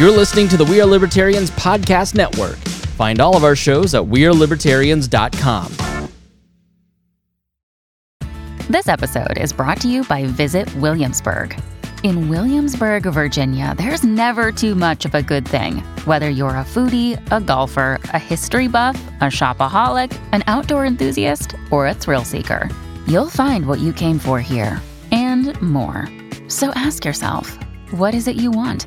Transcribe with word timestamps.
You're 0.00 0.10
listening 0.10 0.48
to 0.48 0.56
the 0.56 0.64
We 0.64 0.80
Are 0.80 0.86
Libertarians 0.86 1.50
Podcast 1.50 2.14
Network. 2.14 2.56
Find 2.96 3.20
all 3.20 3.36
of 3.36 3.44
our 3.44 3.54
shows 3.54 3.94
at 3.94 4.02
WeareLibertarians.com. 4.02 5.76
This 8.70 8.88
episode 8.88 9.36
is 9.36 9.52
brought 9.52 9.78
to 9.82 9.90
you 9.90 10.02
by 10.04 10.24
Visit 10.24 10.74
Williamsburg. 10.76 11.60
In 12.02 12.30
Williamsburg, 12.30 13.02
Virginia, 13.02 13.74
there's 13.76 14.02
never 14.02 14.50
too 14.50 14.74
much 14.74 15.04
of 15.04 15.14
a 15.14 15.22
good 15.22 15.46
thing. 15.46 15.80
Whether 16.06 16.30
you're 16.30 16.48
a 16.48 16.64
foodie, 16.64 17.20
a 17.30 17.38
golfer, 17.38 18.00
a 18.14 18.18
history 18.18 18.68
buff, 18.68 18.98
a 19.20 19.24
shopaholic, 19.24 20.18
an 20.32 20.42
outdoor 20.46 20.86
enthusiast, 20.86 21.54
or 21.70 21.88
a 21.88 21.92
thrill 21.92 22.24
seeker, 22.24 22.70
you'll 23.06 23.28
find 23.28 23.66
what 23.66 23.80
you 23.80 23.92
came 23.92 24.18
for 24.18 24.40
here 24.40 24.80
and 25.12 25.60
more. 25.60 26.08
So 26.48 26.70
ask 26.70 27.04
yourself, 27.04 27.54
what 27.90 28.14
is 28.14 28.28
it 28.28 28.36
you 28.36 28.50
want? 28.50 28.86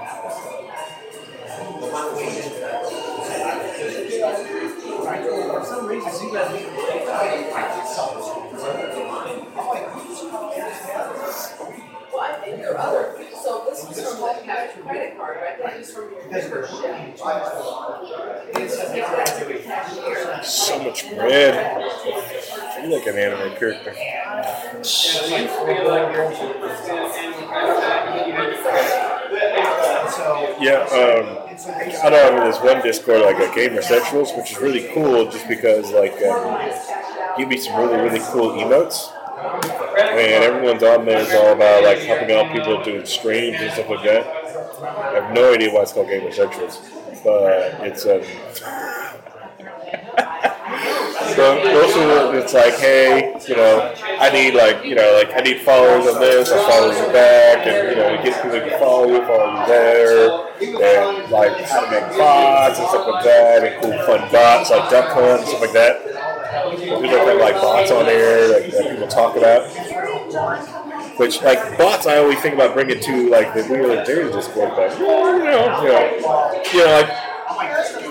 So 20.43 20.83
much 20.83 21.09
bread. 21.09 21.55
I 21.55 22.81
feel 22.81 22.97
like 22.97 23.07
an 23.07 23.17
anime 23.17 23.55
character. 23.57 23.93
Yeah, 30.59 30.81
um, 30.91 31.25
I 32.03 32.09
know 32.09 32.27
I'm 32.27 32.37
in 32.37 32.43
this 32.51 32.59
one 32.61 32.81
Discord, 32.81 33.21
like 33.21 33.39
a 33.39 33.53
Gamer 33.55 33.81
Centrals, 33.81 34.31
which 34.33 34.51
is 34.51 34.57
really 34.59 34.89
cool 34.93 35.29
just 35.29 35.47
because, 35.47 35.91
like, 35.91 36.21
um, 36.23 36.71
give 37.37 37.47
me 37.47 37.57
some 37.57 37.79
really, 37.79 37.97
really 38.01 38.19
cool 38.31 38.51
emotes. 38.51 39.11
And 39.41 40.43
everyone's 40.43 40.83
on 40.83 41.05
there 41.05 41.19
is 41.19 41.33
all 41.33 41.53
about, 41.53 41.83
like, 41.83 41.99
helping 41.99 42.31
out 42.35 42.51
people 42.53 42.83
doing 42.83 43.05
streams 43.05 43.57
and 43.59 43.71
stuff 43.71 43.89
like 43.89 44.03
that. 44.03 44.27
I 44.83 45.21
have 45.21 45.33
no 45.33 45.53
idea 45.53 45.71
why 45.71 45.81
it's 45.81 45.93
called 45.93 46.07
Gamer 46.07 46.31
Centrals, 46.31 46.81
but 47.23 47.85
it's, 47.85 48.05
um, 48.05 48.21
So 51.35 51.57
also 51.81 52.33
it's 52.33 52.53
like, 52.53 52.73
hey, 52.75 53.33
you 53.47 53.55
know, 53.55 53.93
I 54.19 54.29
need 54.31 54.53
like, 54.53 54.83
you 54.83 54.95
know, 54.95 55.13
like 55.15 55.33
I 55.33 55.39
need 55.39 55.61
followers 55.61 56.05
on 56.05 56.19
this, 56.19 56.51
I 56.51 56.57
follow 56.69 56.91
you 56.91 57.13
back, 57.13 57.65
and 57.65 57.89
you 57.89 57.95
know, 57.95 58.09
you 58.11 58.17
get 58.23 58.43
people 58.43 58.59
to 58.59 58.77
follow 58.79 59.07
you, 59.07 59.21
follow 59.25 59.61
you 59.61 59.65
there, 59.65 60.29
and 60.59 61.31
like 61.31 61.63
how 61.63 61.85
to 61.85 61.91
make 61.91 62.17
bots 62.17 62.79
and 62.79 62.87
stuff 62.89 63.07
like 63.07 63.23
that, 63.23 63.63
and 63.63 63.81
cool 63.81 63.93
fun 64.05 64.29
bots 64.31 64.71
like 64.71 64.89
Duck 64.89 65.13
Hunt 65.13 65.39
and 65.39 65.47
stuff 65.47 65.61
like 65.61 65.73
that. 65.73 66.03
There's 66.03 67.01
different 67.01 67.39
like 67.39 67.55
bots 67.55 67.91
on 67.91 68.05
there 68.05 68.61
like, 68.61 68.71
that 68.71 68.91
people 68.91 69.07
talk 69.07 69.37
about. 69.37 70.80
Which 71.21 71.39
like 71.43 71.77
bots, 71.77 72.07
I 72.07 72.17
always 72.17 72.39
think 72.41 72.55
about 72.55 72.73
bringing 72.73 72.99
to 72.99 73.29
like 73.29 73.53
the 73.53 73.61
Real 73.65 73.89
Libertarian 73.89 74.31
Discord, 74.31 74.71
but 74.75 74.97
you 74.97 75.05
know, 75.05 75.37
you 75.37 75.43
know, 75.43 76.63
you 76.73 76.79
know, 76.79 76.99
like. 76.99 77.09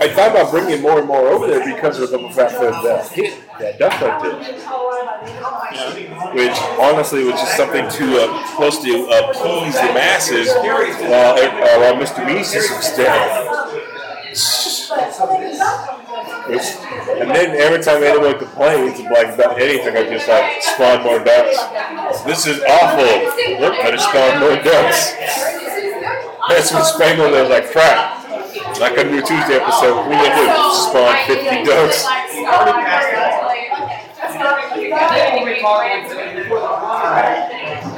I 0.00 0.08
thought 0.14 0.30
about 0.30 0.52
bringing 0.52 0.80
more 0.80 1.00
and 1.00 1.08
more 1.08 1.26
over 1.26 1.48
there 1.48 1.74
because 1.74 1.98
of 1.98 2.10
the 2.10 2.18
fact 2.30 2.52
that 2.52 2.82
that 2.84 3.08
hit 3.10 3.36
that 3.58 3.80
Duck 3.80 4.22
did. 4.22 4.34
Which 6.36 6.56
honestly 6.78 7.24
was 7.24 7.34
just 7.34 7.56
something 7.56 7.88
to 7.88 8.22
uh, 8.22 8.26
to 8.84 9.08
appease 9.18 9.74
the 9.74 9.92
masses 9.92 10.48
while, 10.48 11.34
uh, 11.36 11.80
while 11.80 11.94
Mr. 11.94 12.24
Beast 12.24 12.54
is 12.54 12.68
dead. 12.96 13.50
Which, 16.48 16.62
and 17.20 17.30
then 17.30 17.56
every 17.60 17.82
time 17.82 18.02
anyone 18.02 18.38
complains 18.38 19.00
like 19.10 19.34
about 19.34 19.60
anything, 19.60 19.96
I 19.96 20.04
just 20.08 20.28
like 20.28 20.62
spawn 20.62 21.02
more 21.04 21.18
ducks. 21.22 21.58
This 22.24 22.46
is 22.46 22.62
awful. 22.62 23.60
Look, 23.60 23.74
I 23.74 23.90
just 23.90 24.08
spawned 24.08 24.40
more 24.40 24.56
ducks. 24.62 25.12
That's 26.48 26.72
when 26.72 26.84
Spangle 26.84 27.30
was 27.30 27.48
like, 27.48 27.70
crap. 27.70 28.18
Like 28.80 28.98
a 28.98 29.04
new 29.04 29.20
Tuesday 29.20 29.60
episode, 29.60 29.94
what 29.96 30.06
are 30.06 30.24
you 30.24 30.30
gonna 30.30 30.50
do? 30.50 30.74
Spawn 30.74 31.14
50 31.26 31.64
ducks. 31.64 32.04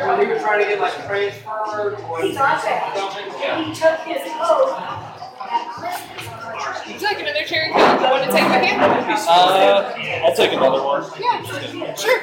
When 0.02 0.20
he 0.20 0.32
was 0.32 0.42
trying 0.42 0.60
to 0.62 0.68
get 0.68 0.80
like 0.80 1.06
transferred 1.06 1.94
or 2.00 2.22
He 2.22 2.32
took 3.74 3.98
his 4.00 4.22
coat. 4.32 5.11
Would 5.52 7.00
you 7.00 7.06
like 7.06 7.20
another 7.20 7.44
cherry 7.44 7.68
coke? 7.72 8.00
You 8.00 8.06
want 8.08 8.24
to 8.24 8.32
take 8.32 8.48
my 8.48 8.56
hand? 8.56 8.80
Uh, 9.28 9.92
I'll 10.24 10.34
take 10.34 10.52
another 10.52 10.82
one. 10.82 11.04
Yeah, 11.20 11.94
sure. 11.94 12.21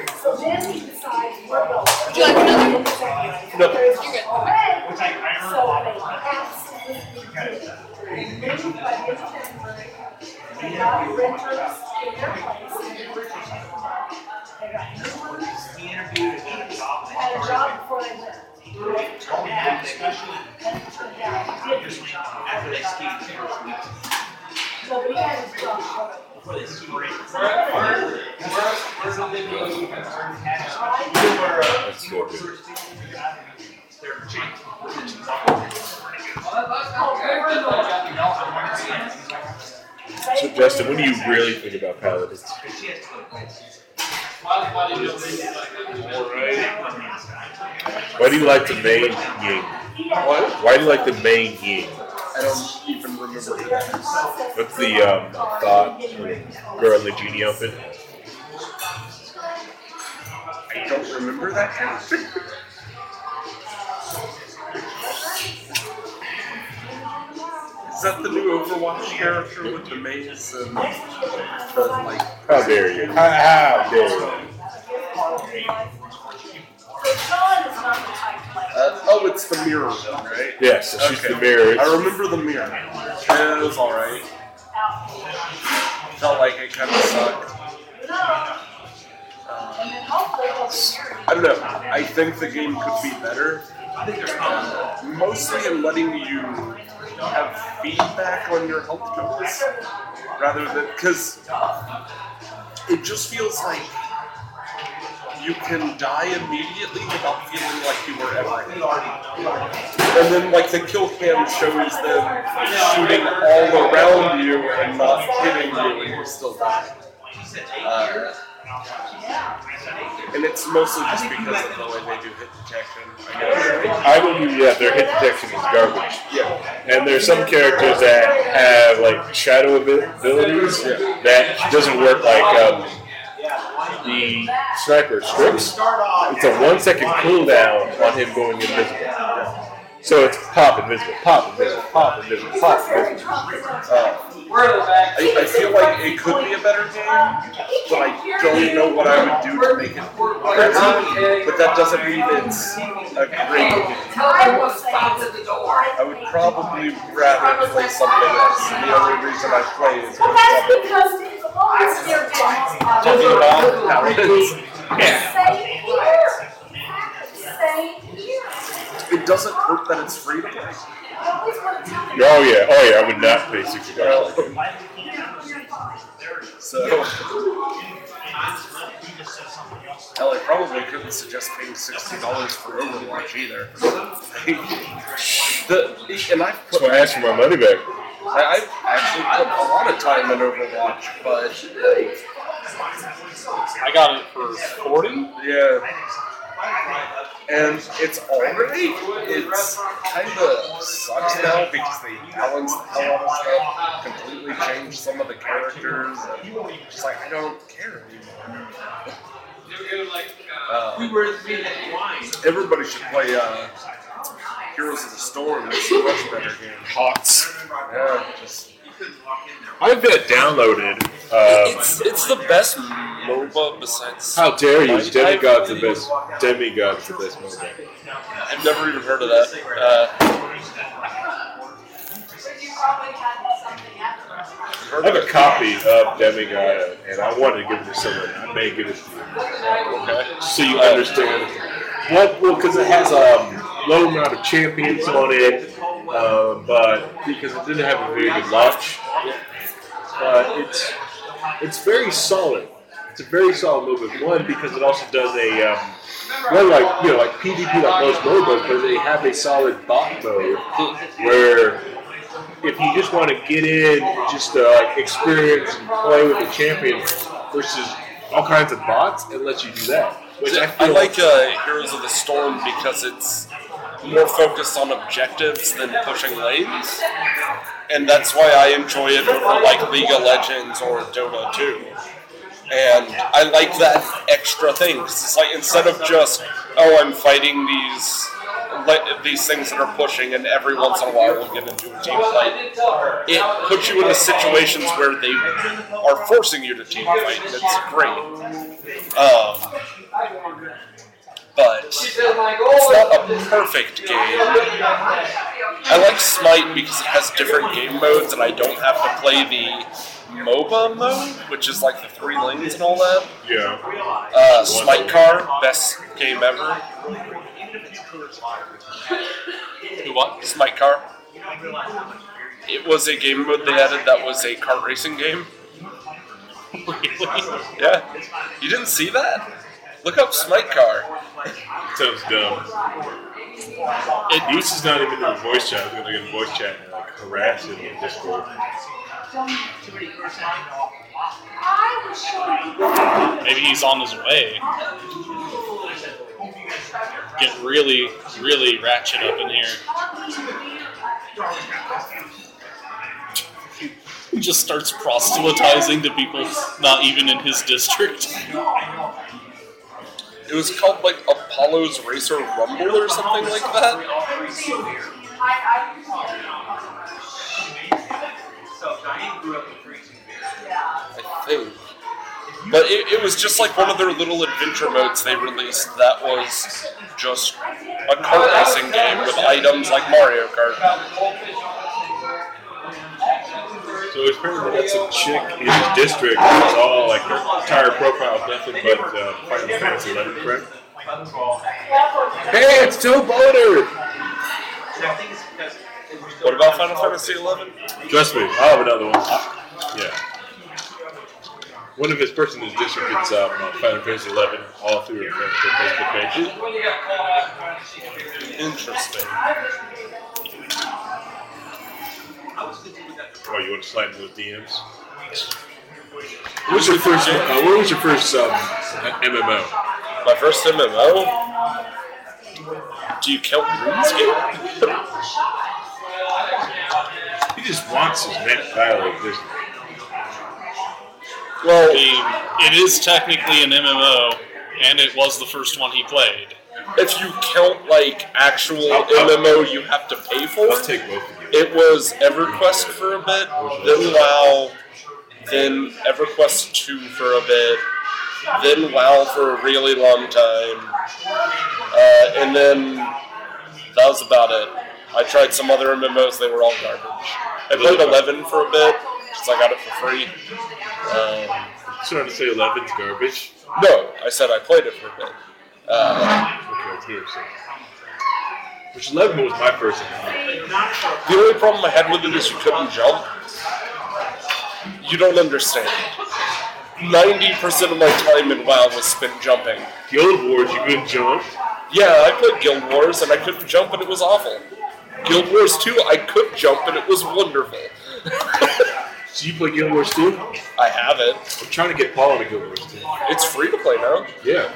Why 48.18 48.28
do 48.28 48.36
you 48.38 48.46
like 48.46 48.66
the 48.66 48.74
main 48.76 49.12
ying? 49.42 49.62
What? 50.10 50.64
Why 50.64 50.76
do 50.76 50.82
you 50.84 50.88
like 50.88 51.04
the 51.04 51.12
main 51.22 51.58
ying? 51.62 51.88
I 51.90 52.42
don't 52.42 52.88
even 52.88 53.16
remember 53.18 53.68
that. 53.68 54.52
What's 54.56 54.76
the 54.76 55.02
um, 55.02 55.32
thought 55.32 56.00
girl 56.80 56.98
in 56.98 57.04
the 57.04 57.12
genie 57.18 57.44
outfit? 57.44 57.74
I 60.72 60.88
don't 60.88 61.14
remember 61.14 61.52
that 61.52 61.72
character. 61.74 62.42
Is 68.00 68.04
that 68.04 68.22
the 68.22 68.30
new 68.30 68.58
Overwatch 68.58 69.04
character 69.10 69.70
with 69.74 69.84
the 69.84 69.96
maze 69.96 70.54
and 70.54 70.74
the 70.74 70.80
like? 70.80 72.22
How 72.48 72.66
dare 72.66 72.90
you? 72.92 73.12
How, 73.12 73.30
how 73.30 73.90
dare 73.90 74.08
you? 74.08 74.16
So 76.88 77.12
John 77.28 77.68
is 77.68 77.76
not 77.76 77.96
the 77.96 78.12
type 78.14 78.40
to 78.40 78.56
like. 78.56 78.70
Uh, 78.74 79.00
oh, 79.04 79.26
it's 79.26 79.44
the 79.50 79.62
mirror 79.66 79.90
one, 79.90 80.24
right? 80.24 80.54
Yes, 80.62 80.94
it's 80.94 81.10
just 81.10 81.26
Okay. 81.26 81.34
the 81.34 81.40
mirror. 81.42 81.78
I 81.78 81.94
remember 81.94 82.26
the 82.28 82.38
mirror. 82.38 82.74
It 82.74 83.66
was 83.66 83.76
alright. 83.76 84.22
Felt 86.16 86.38
like 86.38 86.54
it 86.58 86.72
kind 86.72 86.88
of 86.88 86.96
sucked. 87.02 87.50
And 89.78 89.90
then 89.92 90.02
hopefully 90.08 90.48
they'll 90.48 90.68
be 90.70 90.96
married. 90.96 91.28
I 91.28 91.34
don't 91.34 91.42
know. 91.42 91.90
I 91.90 92.02
think 92.02 92.38
the 92.38 92.48
game 92.48 92.76
could 92.80 93.02
be 93.02 93.10
better. 93.20 93.64
Uh, 93.94 95.02
mostly 95.18 95.66
in 95.70 95.82
letting 95.82 96.14
you 96.14 96.76
have 97.28 97.80
feedback 97.82 98.50
on 98.50 98.68
your 98.68 98.82
health 98.82 99.14
totals 99.14 99.62
rather 100.40 100.64
than 100.72 100.86
because 100.86 101.40
it 102.88 103.04
just 103.04 103.28
feels 103.32 103.62
like 103.64 103.82
you 105.44 105.54
can 105.54 105.96
die 105.96 106.26
immediately 106.26 107.00
without 107.06 107.48
feeling 107.48 107.84
like 107.84 108.00
you 108.06 108.16
were 108.18 108.36
ever. 108.36 108.70
And 110.18 110.34
then 110.34 110.52
like 110.52 110.70
the 110.70 110.80
kill 110.80 111.08
cam 111.08 111.46
shows 111.48 111.92
them 112.02 112.22
shooting 112.94 113.26
all 113.26 113.94
around 113.94 114.44
you 114.44 114.58
and 114.58 114.98
not 114.98 115.24
hitting 115.42 115.74
you 115.74 116.02
and 116.02 116.10
you 116.10 116.26
still 116.26 116.56
die. 116.58 116.94
Uh, 117.82 118.34
and 120.34 120.44
it's 120.44 120.66
mostly 120.68 121.02
just 121.04 121.28
because 121.28 121.64
of 121.64 121.76
the 121.76 121.86
way 121.86 122.16
they 122.16 122.22
do 122.22 122.34
hit 122.34 122.48
detection. 122.64 123.02
I 123.34 123.40
guess. 123.40 124.06
I 124.06 124.20
believe 124.20 124.58
yeah, 124.58 124.74
their 124.74 124.94
hit 124.94 125.06
detection 125.06 125.50
is 125.50 125.62
garbage. 125.72 126.18
Yeah. 126.32 126.86
And 126.86 127.06
there's 127.06 127.26
some 127.26 127.46
characters 127.46 128.00
that 128.00 128.24
have 128.54 129.00
like 129.00 129.34
shadow 129.34 129.80
abi- 129.80 130.04
abilities 130.18 130.82
that 130.82 131.68
doesn't 131.72 131.98
work 131.98 132.22
like 132.22 132.44
um, 132.60 132.88
the 134.04 134.48
sniper 134.84 135.20
Strix. 135.20 135.76
It's 135.76 136.44
a 136.44 136.60
one 136.60 136.78
second 136.78 137.08
cooldown 137.08 138.00
on 138.00 138.18
him 138.18 138.32
going 138.34 138.60
invisible. 138.60 139.66
So 140.02 140.24
it's 140.24 140.38
pop 140.48 140.82
invisible, 140.82 141.12
pop 141.22 141.50
invisible, 141.50 141.82
pop 141.92 142.22
invisible, 142.22 142.58
pop 142.58 142.88
invisible. 142.88 143.34
Uh, 143.90 144.29
I, 144.52 145.36
I 145.38 145.44
feel 145.44 145.72
like 145.72 146.04
it 146.04 146.18
could 146.18 146.44
be 146.44 146.54
a 146.54 146.58
better 146.58 146.84
game, 146.90 147.06
but 147.88 148.02
I 148.02 148.38
don't 148.42 148.74
know 148.74 148.88
what 148.94 149.06
I 149.06 149.22
would 149.22 149.42
do 149.46 149.54
to 149.60 149.76
make 149.76 149.92
it 149.92 150.02
better. 150.16 150.34
But 151.46 151.56
that 151.58 151.76
doesn't 151.76 152.02
mean 152.04 152.24
it's 152.42 152.76
a 153.14 153.26
great 153.30 153.70
game. 153.70 153.94
I 154.18 156.04
would 156.06 156.18
probably 156.26 156.90
rather 157.14 157.66
play 157.70 157.88
something 157.88 158.34
else. 158.42 158.70
The 158.70 158.90
only 158.90 159.22
reason 159.26 159.50
I 159.54 159.62
play 159.78 160.00
is 160.02 160.18
Well, 160.18 160.34
that's 160.34 160.66
because 160.82 161.14
as 161.20 161.54
long 161.54 161.78
as 161.78 162.02
Talking 163.04 163.30
about 163.36 163.70
paladins. 163.86 164.50
Same 165.30 165.62
here. 165.86 166.30
Same 167.34 167.94
here. 168.16 168.48
It 169.12 169.26
doesn't 169.26 169.54
hurt 169.54 169.86
that 169.88 170.02
it's 170.04 170.16
free 170.16 170.42
to 170.42 170.48
play. 170.48 170.99
I 171.20 171.40
always 171.40 171.56
want 171.58 171.84
to 171.84 171.90
tell 171.90 172.16
you. 172.16 172.24
Oh 172.24 172.40
yeah, 172.42 172.66
oh 172.68 172.82
yeah, 172.90 173.00
I 173.00 173.06
would 173.06 173.20
not 173.20 173.52
pay 173.52 173.64
sixty 173.64 173.94
dollars. 173.96 174.34
So, 176.58 176.86
hell, 180.16 180.32
I 180.32 180.38
probably 180.44 180.82
couldn't 180.82 181.12
suggest 181.12 181.50
paying 181.58 181.74
sixty 181.74 182.18
dollars 182.20 182.54
for 182.54 182.72
Overwatch 182.80 183.36
either. 183.36 183.68
the 185.68 186.32
and 186.32 186.42
I've 186.42 186.58
put 186.70 186.80
So 186.80 186.90
I 186.90 186.96
asked 186.98 187.14
for 187.14 187.20
my 187.20 187.36
money 187.36 187.56
back. 187.56 187.76
I, 188.22 188.60
I've 188.60 188.68
actually 188.86 189.24
put 189.24 189.48
a 189.48 189.66
lot 189.72 189.90
of 189.92 189.98
time 189.98 190.30
in 190.30 190.38
Overwatch, 190.38 191.22
but 191.24 191.50
like, 191.96 192.18
I 193.82 193.90
got 193.92 194.20
it 194.20 194.26
for 194.32 194.54
forty. 194.54 195.28
yeah. 195.44 195.80
And 197.48 197.76
it's 197.98 198.20
alright. 198.30 198.54
It's 199.28 199.76
kind 199.76 200.28
of 200.38 200.82
sucks 200.82 201.42
now 201.42 201.70
because 201.70 202.02
they 202.02 202.14
balanced 202.32 202.78
the 202.78 203.00
hell 203.00 203.14
out 203.14 203.24
of 203.24 203.30
stuff, 203.30 204.04
completely 204.04 204.54
changed 204.66 204.98
some 204.98 205.20
of 205.20 205.28
the 205.28 205.34
characters, 205.34 206.18
and 206.44 206.54
just 206.90 207.04
like 207.04 207.20
I 207.20 207.28
don't 207.28 207.58
care 207.68 208.04
anymore. 208.08 208.68
Uh, 210.70 210.96
we 210.98 211.08
were 211.08 211.36
blind. 211.44 212.36
everybody 212.46 212.84
should 212.84 213.02
play 213.12 213.34
uh, 213.34 213.68
Heroes 214.76 215.04
of 215.04 215.10
the 215.10 215.16
Storm. 215.16 215.68
It's 215.72 215.90
a 215.90 216.02
much 216.02 216.30
better 216.30 216.54
game. 216.62 216.72
Hots. 216.84 217.56
Yeah, 217.92 218.32
just 218.40 218.72
I've 219.80 220.02
got 220.02 220.20
downloaded. 220.28 221.02
Uh, 221.32 221.78
It's 221.78 222.00
it's 222.00 222.26
the 222.26 222.36
best 222.48 222.76
MOBA 222.76 223.80
besides. 223.80 224.34
how 224.36 224.56
dare 224.56 224.84
you? 224.84 224.98
Demigod's 224.98 225.68
the 225.68 225.80
best. 225.80 226.08
Demigod's 226.40 227.06
the 227.08 227.14
best 227.14 227.40
mobile. 227.40 227.88
I've 228.48 228.64
never 228.64 228.88
even 228.88 229.02
heard 229.02 229.22
of 229.22 229.28
that. 229.28 229.48
Uh, 229.80 230.26
I 234.92 235.00
have 235.04 235.14
a 235.14 235.26
copy 235.28 235.74
of 235.76 236.18
Demigod, 236.18 236.98
and 237.08 237.20
I 237.20 237.38
wanted 237.38 237.62
to 237.62 237.68
give 237.68 237.80
it 237.80 237.84
to 237.84 237.94
somebody. 237.94 238.32
I 238.32 238.52
may 238.54 238.74
give 238.74 238.88
it 238.88 238.96
to 238.96 239.10
you. 239.10 240.02
okay. 240.02 240.26
so 240.40 240.62
you 240.64 240.78
understand. 240.80 241.48
What? 242.10 242.40
Well, 242.42 242.56
because 242.56 242.76
it 242.76 242.86
has 242.88 243.12
a 243.12 243.40
um, 243.40 243.88
low 243.88 244.08
amount 244.08 244.32
of 244.36 244.42
champions 244.42 245.06
on 245.06 245.28
it, 245.32 245.69
uh, 246.10 246.54
but 246.66 247.26
because 247.26 247.54
it 247.54 247.66
didn't 247.66 247.84
have 247.84 248.10
a 248.10 248.14
very 248.14 248.30
good 248.30 248.50
launch, 248.50 248.98
but 250.18 250.58
it's 250.58 250.92
it's 251.62 251.84
very 251.84 252.10
solid. 252.10 252.68
It's 253.10 253.20
a 253.20 253.24
very 253.24 253.54
solid 253.54 253.86
movement. 253.86 254.24
One 254.24 254.46
because 254.46 254.72
it 254.76 254.82
also 254.82 255.04
does 255.10 255.34
a 255.36 255.72
um, 255.72 255.78
well, 256.52 256.68
like 256.70 257.04
you 257.04 257.12
know, 257.12 257.18
like 257.18 257.30
PvP 257.32 257.82
like 257.82 258.04
most 258.04 258.20
MOBAs, 258.20 258.68
but 258.68 258.82
they 258.82 258.96
have 258.96 259.24
a 259.24 259.34
solid 259.34 259.86
bot 259.86 260.22
mode 260.22 260.58
where 261.18 261.80
if 262.62 262.78
you 262.78 262.94
just 262.94 263.12
want 263.12 263.30
to 263.30 263.36
get 263.48 263.64
in, 263.64 264.00
just 264.30 264.54
like 264.54 264.98
experience 264.98 265.74
and 265.74 265.88
play 265.88 266.26
with 266.26 266.38
the 266.38 266.50
champion 266.52 267.00
versus 267.52 267.88
all 268.32 268.46
kinds 268.46 268.72
of 268.72 268.78
bots, 268.80 269.30
it 269.32 269.42
lets 269.42 269.64
you 269.64 269.72
do 269.72 269.86
that. 269.86 270.14
Which 270.40 270.54
I, 270.54 270.72
I 270.78 270.88
like 270.88 271.18
uh, 271.18 271.50
Heroes 271.64 271.92
of 271.92 272.02
the 272.02 272.08
Storm 272.08 272.60
because 272.64 273.04
it's 273.04 273.48
more 274.04 274.26
focused 274.28 274.76
on 274.78 274.92
objectives 274.92 275.74
than 275.74 275.90
pushing 276.04 276.36
lanes, 276.38 277.00
and 277.90 278.08
that's 278.08 278.34
why 278.34 278.50
I 278.50 278.68
enjoy 278.80 279.08
it 279.10 279.26
over 279.28 279.62
like 279.62 279.90
League 279.90 280.10
of 280.10 280.22
Legends 280.22 280.80
or 280.80 281.00
Dota 281.12 281.52
2. 281.54 281.84
And 282.72 283.06
I 283.34 283.42
like 283.50 283.76
that 283.78 284.24
extra 284.28 284.72
thing 284.72 284.98
'cause 285.00 285.24
it's 285.24 285.36
like 285.36 285.52
instead 285.54 285.86
of 285.88 286.02
just 286.04 286.42
oh 286.76 286.98
I'm 287.00 287.12
fighting 287.12 287.66
these 287.66 288.28
these 289.24 289.46
things 289.46 289.70
that 289.70 289.80
are 289.80 289.92
pushing, 289.96 290.34
and 290.34 290.46
every 290.46 290.74
once 290.76 291.02
in 291.02 291.08
a 291.08 291.10
while 291.12 291.34
we'll 291.34 291.52
get 291.52 291.66
into 291.68 291.86
a 291.94 292.02
team 292.02 292.20
fight. 292.32 292.72
It 293.26 293.42
puts 293.66 293.88
you 293.88 294.00
into 294.00 294.14
situations 294.14 294.84
where 294.96 295.16
they 295.16 295.34
are 295.96 296.24
forcing 296.26 296.62
you 296.64 296.74
to 296.76 296.84
team 296.84 297.04
fight, 297.06 297.40
and 297.44 297.54
it's 297.54 297.76
great. 297.90 299.18
Um, 299.18 299.56
but 301.56 301.84
it's 301.86 302.18
not 302.18 303.14
a 303.14 303.44
perfect 303.48 303.98
game. 304.06 304.08
I 305.84 305.98
like 306.02 306.20
Smite 306.20 306.74
because 306.74 307.00
it 307.00 307.06
has 307.06 307.30
different 307.32 307.74
game 307.74 308.00
modes, 308.00 308.32
and 308.32 308.42
I 308.42 308.50
don't 308.50 308.78
have 308.78 308.96
to 308.96 309.20
play 309.22 309.44
the 309.44 309.86
MOBA 310.44 310.96
mode, 310.96 311.50
which 311.50 311.68
is 311.68 311.82
like 311.82 312.00
the 312.02 312.08
three 312.08 312.38
lanes 312.40 312.74
and 312.74 312.82
all 312.82 312.96
that. 312.96 313.26
yeah. 313.48 313.78
Uh, 314.34 314.64
Smite 314.64 315.08
Car, 315.08 315.48
best 315.60 315.98
game 316.16 316.42
ever. 316.42 316.74
Who 320.04 320.14
what? 320.14 320.44
Smite 320.44 320.76
Car. 320.76 321.02
It 322.68 322.86
was 322.86 323.08
a 323.08 323.16
game 323.16 323.46
mode 323.46 323.66
they 323.66 323.72
added 323.72 324.06
that 324.06 324.24
was 324.24 324.44
a 324.44 324.54
kart 324.56 324.84
racing 324.84 325.16
game. 325.16 325.46
really? 326.86 327.60
Yeah. 327.80 328.02
You 328.60 328.68
didn't 328.68 328.86
see 328.86 329.10
that? 329.10 329.59
Look 330.04 330.18
up 330.18 330.32
Smite 330.32 330.70
Car. 330.70 331.04
Sounds 331.96 332.22
dumb. 332.30 332.64
It, 334.30 334.56
East 334.56 334.76
is 334.76 334.84
not 334.84 335.00
even 335.00 335.14
in 335.14 335.20
the 335.20 335.34
voice 335.42 335.68
chat. 335.68 335.80
I 335.80 335.84
was 335.84 335.92
gonna 335.92 336.12
get 336.18 336.28
a 336.28 336.32
voice 336.32 336.56
chat 336.56 336.76
and 336.82 336.92
like 336.92 337.10
harass 337.10 337.64
him 337.64 337.78
in 337.78 338.00
Discord. 338.00 338.44
I 341.62 342.06
was 342.08 342.24
showing 342.24 343.44
Maybe 343.44 343.60
he's 343.60 343.82
on 343.82 344.00
his 344.00 344.14
way. 344.14 344.58
Get 347.38 347.62
really, 347.62 348.08
really 348.40 348.78
ratchet 348.78 349.22
up 349.22 349.38
in 349.38 349.48
here. 349.50 349.66
He 354.30 354.38
just 354.38 354.60
starts 354.60 354.92
proselytizing 354.92 356.02
to 356.02 356.10
people 356.14 356.48
not 356.80 357.04
even 357.04 357.28
in 357.28 357.38
his 357.40 357.62
district. 357.62 358.32
It 360.50 360.54
was 360.54 360.78
called 360.78 361.02
like 361.04 361.16
Apollo's 361.28 362.04
Racer 362.04 362.38
Rumble 362.38 362.96
or 362.96 363.08
something 363.08 363.44
like 363.48 363.62
that. 363.72 364.02
I 371.22 371.44
think. 371.46 371.72
But 372.70 372.90
it, 372.90 373.08
it 373.08 373.22
was 373.22 373.36
just 373.36 373.58
like 373.58 373.76
one 373.76 373.88
of 373.90 373.96
their 373.96 374.12
little 374.12 374.42
adventure 374.42 374.90
modes 374.90 375.24
they 375.24 375.34
released 375.34 375.96
that 375.96 376.22
was 376.22 376.86
just 377.16 377.54
a 377.56 378.16
kart 378.20 378.52
racing 378.52 378.90
game 378.92 379.18
with 379.24 379.36
items 379.38 379.90
like 379.90 380.08
Mario 380.10 380.46
Kart. 380.48 380.76
So 384.12 384.26
apparently 384.26 384.80
that's 384.80 384.94
a 384.94 385.08
chick 385.10 385.42
in 385.60 385.66
his 385.66 385.88
district. 385.94 386.36
It's 386.38 386.74
all 386.74 387.06
like 387.08 387.22
her 387.22 387.38
entire 387.60 387.90
profile 387.92 388.36
is 388.36 388.48
nothing 388.48 388.82
but 388.82 388.98
uh, 389.14 389.32
Final 389.48 389.78
Fantasy 389.78 390.10
11 390.10 390.34
correct? 390.42 390.66
Hey, 392.50 392.84
it's 392.84 393.02
Joe 393.02 393.22
Boner! 393.22 393.86
What 396.42 396.54
about 396.54 396.76
Final 396.76 396.96
Fantasy 396.96 397.34
Eleven? 397.34 397.68
Trust 398.08 398.34
me, 398.34 398.42
I'll 398.42 398.76
have 398.76 398.80
another 398.86 399.04
one. 399.06 399.14
Yeah. 399.96 400.10
One 401.96 402.10
of 402.10 402.18
his 402.18 402.30
person 402.30 402.62
in 402.62 402.70
his 402.70 402.78
district 402.78 403.10
is 403.10 403.32
um, 403.32 403.50
Final 403.80 404.00
Fantasy 404.02 404.30
11 404.30 404.60
all 404.82 405.02
through 405.02 405.20
their 405.20 405.32
Facebook 405.32 406.10
page. 406.12 406.48
Interesting. 408.58 409.26
Oh, 413.48 413.58
you 413.58 413.70
want 413.72 413.82
to 413.82 413.88
slide 413.88 414.08
into 414.08 414.18
those 414.18 414.30
DMs? 414.30 414.78
What 416.66 416.74
was 416.74 416.86
your 416.86 416.98
first? 416.98 417.28
Uh, 417.28 417.62
what 417.62 417.78
was 417.78 417.90
your 417.90 417.98
first 418.00 418.34
um, 418.34 418.50
MMO? 419.22 419.60
My 420.26 420.34
first 420.38 420.64
MMO? 420.64 421.24
Do 423.22 423.32
you 423.32 423.40
count 423.40 423.64
RuneScape? 423.66 424.36
He 427.56 427.62
just 427.62 427.90
wants 427.92 428.24
his 428.24 428.36
man 428.46 428.58
violate 428.74 429.22
this. 429.22 429.36
Well, 431.64 431.90
I 431.90 431.94
mean, 431.94 432.66
it 432.66 432.74
is 432.74 433.00
technically 433.00 433.62
an 433.64 433.70
MMO, 433.70 434.34
and 434.82 434.98
it 434.98 435.14
was 435.16 435.38
the 435.38 435.46
first 435.46 435.78
one 435.78 435.90
he 435.90 436.02
played. 436.04 436.54
if 436.98 437.20
you 437.20 437.30
count 437.54 437.86
like 437.88 438.26
actual 438.34 438.76
MMO 438.78 439.70
you 439.72 439.82
have 439.82 440.08
to 440.08 440.16
pay 440.30 440.46
for, 440.46 440.70
I'll 440.70 440.82
take 440.82 441.06
both 441.06 441.22
of 441.30 441.39
you. 441.39 441.39
It 441.52 441.74
was 441.74 442.12
EverQuest 442.14 442.86
for 442.86 443.14
a 443.14 443.18
bit, 443.18 443.48
then 443.84 444.12
WoW, 444.12 444.70
then 445.50 445.90
EverQuest 446.08 446.72
2 446.72 447.00
for 447.10 447.32
a 447.34 447.40
bit, 447.46 447.78
then 448.62 448.92
WoW 448.92 449.24
for 449.34 449.56
a 449.58 449.62
really 449.64 449.94
long 449.94 450.28
time, 450.30 450.78
uh, 451.92 452.32
and 452.42 452.54
then 452.54 452.94
that 452.96 454.06
was 454.06 454.22
about 454.22 454.50
it. 454.50 454.68
I 455.16 455.24
tried 455.24 455.52
some 455.52 455.70
other 455.70 455.88
MMOs, 455.96 456.38
they 456.38 456.48
were 456.50 456.62
all 456.62 456.74
garbage. 456.82 457.02
I 457.70 457.76
played 457.76 458.00
11 458.00 458.44
for 458.44 458.66
a 458.66 458.70
bit, 458.70 458.96
because 459.28 459.48
I 459.48 459.58
got 459.58 459.72
it 459.72 459.80
for 459.80 459.90
free. 460.06 460.24
Um, 461.10 461.66
Trying 462.08 462.26
to 462.26 462.30
say 462.30 462.46
11's 462.46 462.92
garbage. 462.96 463.52
no, 463.82 464.10
I 464.24 464.30
said 464.30 464.50
I 464.50 464.58
played 464.58 464.86
it 464.86 464.94
for 464.94 465.08
a 465.08 465.16
bit. 465.16 465.32
Uh, 465.88 466.56
Okay, 466.70 466.96
it's 466.96 467.04
here. 467.06 467.24
So. 467.34 467.40
Which 468.92 469.12
11 469.12 469.44
was 469.44 469.52
my 469.52 469.70
first. 469.78 470.02
The 471.28 471.34
only 471.36 471.54
problem 471.58 471.84
I 471.84 471.90
had 471.90 472.10
with 472.10 472.24
it 472.24 472.34
is 472.34 472.50
you 472.50 472.56
couldn't 472.58 472.90
jump. 472.90 473.24
You 475.08 475.16
don't 475.16 475.38
understand. 475.38 475.88
90% 476.98 477.92
of 477.92 477.98
my 477.98 478.10
time 478.10 478.50
in 478.52 478.66
WoW 478.66 478.88
was 478.94 479.04
spent 479.04 479.40
jumping. 479.40 479.80
Guild 480.10 480.42
Wars, 480.48 480.70
you 480.72 480.80
couldn't 480.84 481.08
jump. 481.08 481.42
Yeah, 481.92 482.24
I 482.26 482.32
played 482.38 482.60
Guild 482.60 482.92
Wars 482.92 483.22
and 483.22 483.32
I 483.32 483.36
couldn't 483.36 483.66
jump 483.66 483.92
and 483.92 484.02
it 484.02 484.08
was 484.08 484.20
awful. 484.22 484.58
Guild 485.24 485.50
Wars 485.50 485.78
2, 485.78 485.92
I 486.08 486.16
could 486.16 486.56
jump 486.56 486.86
and 486.86 486.96
it 486.96 487.06
was 487.08 487.24
wonderful. 487.24 487.78
So 489.32 489.46
you 489.46 489.54
play 489.54 489.70
Guild 489.70 489.92
Wars 489.92 490.10
2? 490.10 490.36
I 490.78 490.88
have 490.88 491.20
it. 491.20 491.36
I'm 491.36 491.70
trying 491.70 491.88
to 491.88 491.94
get 491.96 492.16
Paul 492.16 492.32
into 492.36 492.50
Guild 492.50 492.66
Wars 492.66 492.80
too. 492.80 492.98
It's 493.28 493.44
free 493.44 493.70
to 493.70 493.78
play 493.78 493.94
now. 493.96 494.26
Yeah. 494.44 494.70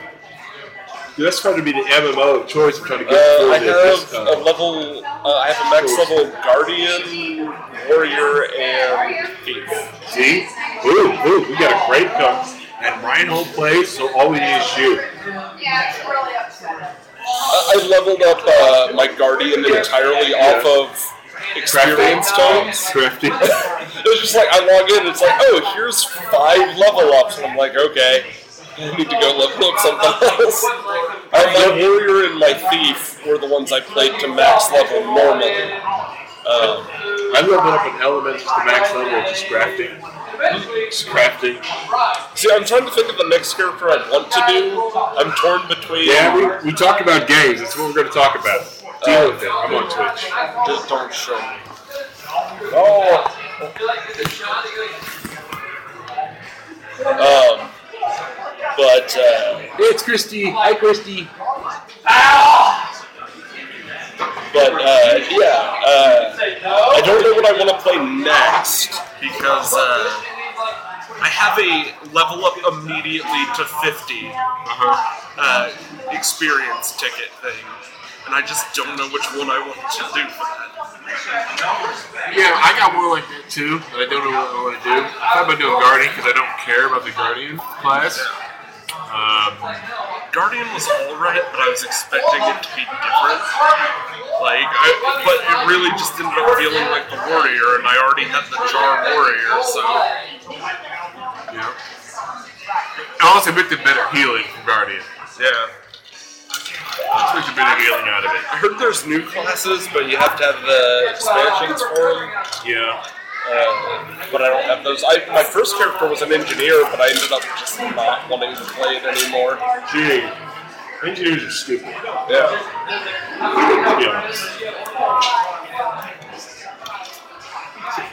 Dude, 1.16 1.26
that's 1.26 1.40
trying 1.40 1.56
to 1.56 1.62
be 1.62 1.71
the 1.71 1.78
MMO 1.78 2.42
of 2.42 2.49
choice. 2.49 2.80
I'm 2.80 2.87
trying 2.87 2.99
to 3.00 3.04
get 3.04 3.14
Uh, 3.14 3.52
I 3.52 3.59
have 3.59 4.38
a 4.38 4.42
level, 4.42 4.99
uh, 5.04 5.38
I 5.38 5.52
have 5.52 5.66
a 5.66 5.71
max 5.71 5.97
level 5.97 6.28
Guardian, 6.42 7.54
Warrior, 7.88 8.50
and 8.59 9.28
Thief. 9.44 9.62
See? 10.09 10.49
Ooh, 10.85 11.12
ooh, 11.26 11.47
we 11.49 11.56
got 11.56 11.71
a 11.71 11.87
great 11.88 12.11
coach. 12.18 12.61
And 12.83 13.04
Reinhold 13.04 13.47
plays, 13.54 13.90
so 13.90 14.12
all 14.18 14.28
we 14.28 14.40
need 14.40 14.56
is 14.56 14.66
shoot. 14.66 15.00
Yeah, 15.61 15.88
it's 15.88 16.04
really 16.04 16.35
upsetting. 16.35 16.85
I 17.26 17.87
leveled 17.88 18.23
up 18.23 18.42
uh, 18.44 18.92
my 18.94 19.06
Guardian 19.06 19.64
entirely 19.64 20.35
off 20.35 20.66
of 20.66 21.14
experience 21.56 22.30
tomes. 22.33 22.90
Crafty. 22.90 23.28
it 23.28 24.04
was 24.04 24.21
just 24.21 24.35
like 24.35 24.49
I 24.50 24.59
log 24.59 24.90
in, 24.90 25.06
it's 25.06 25.23
like, 25.23 25.37
oh, 25.38 25.73
here's 25.76 26.02
five 26.04 26.76
level 26.76 27.12
ups, 27.14 27.38
and 27.38 27.47
I'm 27.47 27.56
like, 27.56 27.76
okay, 27.76 28.33
I 28.76 28.97
need 28.97 29.09
to 29.11 29.19
go 29.21 29.31
level 29.38 29.71
up 29.71 29.78
something 29.78 30.28
else. 30.28 30.64
Uh, 31.33 31.47
my 31.54 31.69
warrior 31.78 32.31
and 32.31 32.38
my 32.38 32.54
thief 32.71 33.25
were 33.26 33.38
the 33.38 33.47
ones 33.47 33.73
I 33.73 33.81
played 33.81 34.19
to 34.21 34.28
max 34.28 34.71
level 34.73 35.04
normally. 35.14 35.73
Um, 36.45 36.87
I 37.35 37.40
leveled 37.40 37.73
up 37.73 37.87
an 37.95 38.02
element 38.02 38.38
just 38.38 38.54
the 38.54 38.64
max 38.64 38.95
level 38.95 39.21
just 39.23 39.47
crafting. 39.47 39.99
Just 40.90 41.07
crafting. 41.07 41.57
see, 42.37 42.50
I'm 42.52 42.64
trying 42.64 42.85
to 42.85 42.90
think 42.90 43.11
of 43.11 43.16
the 43.16 43.28
next 43.28 43.54
character 43.54 43.90
I 43.90 43.97
want 44.11 44.31
to 44.31 44.43
do. 44.47 44.76
I'm 45.19 45.33
torn 45.38 45.66
between. 45.69 46.09
Yeah, 46.09 46.35
we, 46.35 46.71
we 46.71 46.73
talked 46.73 47.00
about 47.00 47.26
games. 47.26 47.61
That's 47.61 47.76
what 47.76 47.88
we're 47.88 47.95
going 47.95 48.09
to 48.09 48.12
talk 48.12 48.35
about. 48.35 48.66
Deal 49.04 49.33
with 49.33 49.43
it. 49.43 49.50
I'm 49.50 49.75
on 49.75 49.90
Twitch. 49.90 50.31
Just 50.66 50.88
don't 50.88 51.12
show 51.14 51.38
me. 51.38 51.57
Oh. 52.76 53.31
Um, 57.04 57.71
but 58.76 59.16
uh, 59.16 59.62
it's 59.78 60.02
Christy. 60.02 60.50
Hi, 60.50 60.75
Christy. 60.75 61.28
But 64.54 64.71
uh, 64.71 65.19
yeah, 65.35 65.83
uh, 65.83 66.37
I 66.38 67.02
don't 67.04 67.23
know 67.23 67.35
what 67.35 67.45
I 67.45 67.52
want 67.59 67.71
to 67.71 67.78
play 67.83 67.99
next 67.99 69.02
because 69.21 69.75
uh, 69.75 70.23
I 71.19 71.26
have 71.26 71.59
a 71.59 71.90
level 72.14 72.47
up 72.47 72.54
immediately 72.62 73.43
to 73.59 73.64
50 73.83 74.31
uh, 74.31 75.75
experience 76.12 76.95
ticket 76.97 77.35
thing, 77.43 77.66
and 78.26 78.35
I 78.35 78.43
just 78.47 78.75
don't 78.75 78.95
know 78.97 79.09
which 79.11 79.26
one 79.35 79.50
I 79.50 79.59
want 79.59 79.75
to 79.75 80.02
do 80.14 80.23
for 80.31 80.47
that. 80.47 80.71
Yeah, 82.31 82.54
I 82.54 82.75
got 82.78 82.95
one 82.95 83.11
like 83.11 83.26
that 83.35 83.50
too, 83.50 83.78
but 83.90 84.00
I 84.00 84.07
don't 84.07 84.23
know 84.23 84.38
what 84.38 84.54
I 84.54 84.62
want 84.62 84.78
to 84.78 84.85
do. 84.87 84.95
I 85.02 85.35
thought 85.35 85.45
about 85.50 85.59
doing 85.59 85.78
Guardian 85.83 86.11
because 86.14 86.31
I 86.31 86.35
don't 86.35 86.54
care 86.62 86.87
about 86.87 87.04
the 87.04 87.11
Guardian 87.11 87.59
class. 87.59 88.23
Um, 89.14 89.54
Guardian 90.34 90.66
was 90.74 90.86
alright, 91.06 91.42
but 91.54 91.60
I 91.62 91.68
was 91.70 91.84
expecting 91.86 92.42
it 92.42 92.58
to 92.62 92.70
be 92.74 92.82
different. 92.82 93.42
Like, 94.42 94.66
I, 94.66 94.88
but 95.22 95.38
it 95.38 95.58
really 95.70 95.90
just 95.94 96.18
ended 96.18 96.34
up 96.34 96.58
feeling 96.58 96.90
like 96.90 97.06
the 97.06 97.20
Warrior, 97.30 97.78
and 97.78 97.86
I 97.86 98.02
already 98.02 98.26
had 98.26 98.42
the 98.50 98.58
Jar 98.66 99.06
Warrior, 99.14 99.62
so. 99.62 99.80
yeah. 101.54 101.70
I 103.22 103.30
also 103.30 103.52
the 103.54 103.78
better 103.82 104.04
healing 104.10 104.44
from 104.50 104.66
Guardian. 104.66 105.02
Yeah. 105.40 105.70
A 106.94 107.54
better 107.54 107.80
healing 107.80 108.06
out 108.10 108.24
of 108.24 108.30
it. 108.30 108.42
I 108.50 108.56
heard 108.58 108.78
there's 108.78 109.06
new 109.06 109.22
classes, 109.26 109.88
but 109.92 110.08
you 110.08 110.16
have 110.16 110.36
to 110.38 110.44
have 110.44 110.62
the 110.62 111.10
expansions 111.10 111.82
for 111.82 112.14
them. 112.14 112.30
Yeah. 112.66 113.06
Uh, 113.46 114.28
but 114.32 114.42
I 114.42 114.48
don't 114.48 114.64
have 114.64 114.84
those. 114.84 115.04
I, 115.06 115.24
my 115.28 115.42
first 115.42 115.76
character 115.76 116.08
was 116.08 116.22
an 116.22 116.32
engineer, 116.32 116.82
but 116.90 117.00
I 117.00 117.10
ended 117.10 117.30
up 117.30 117.42
just 117.58 117.78
not 117.78 118.28
wanting 118.30 118.56
to 118.56 118.62
play 118.72 118.96
it 118.96 119.04
anymore. 119.04 119.58
Gee, 119.92 120.26
engineers 121.06 121.44
are 121.44 121.50
stupid. 121.50 121.94
Yeah. 122.28 122.48
To 123.36 123.96
be 123.98 124.06
honest. 124.06 124.44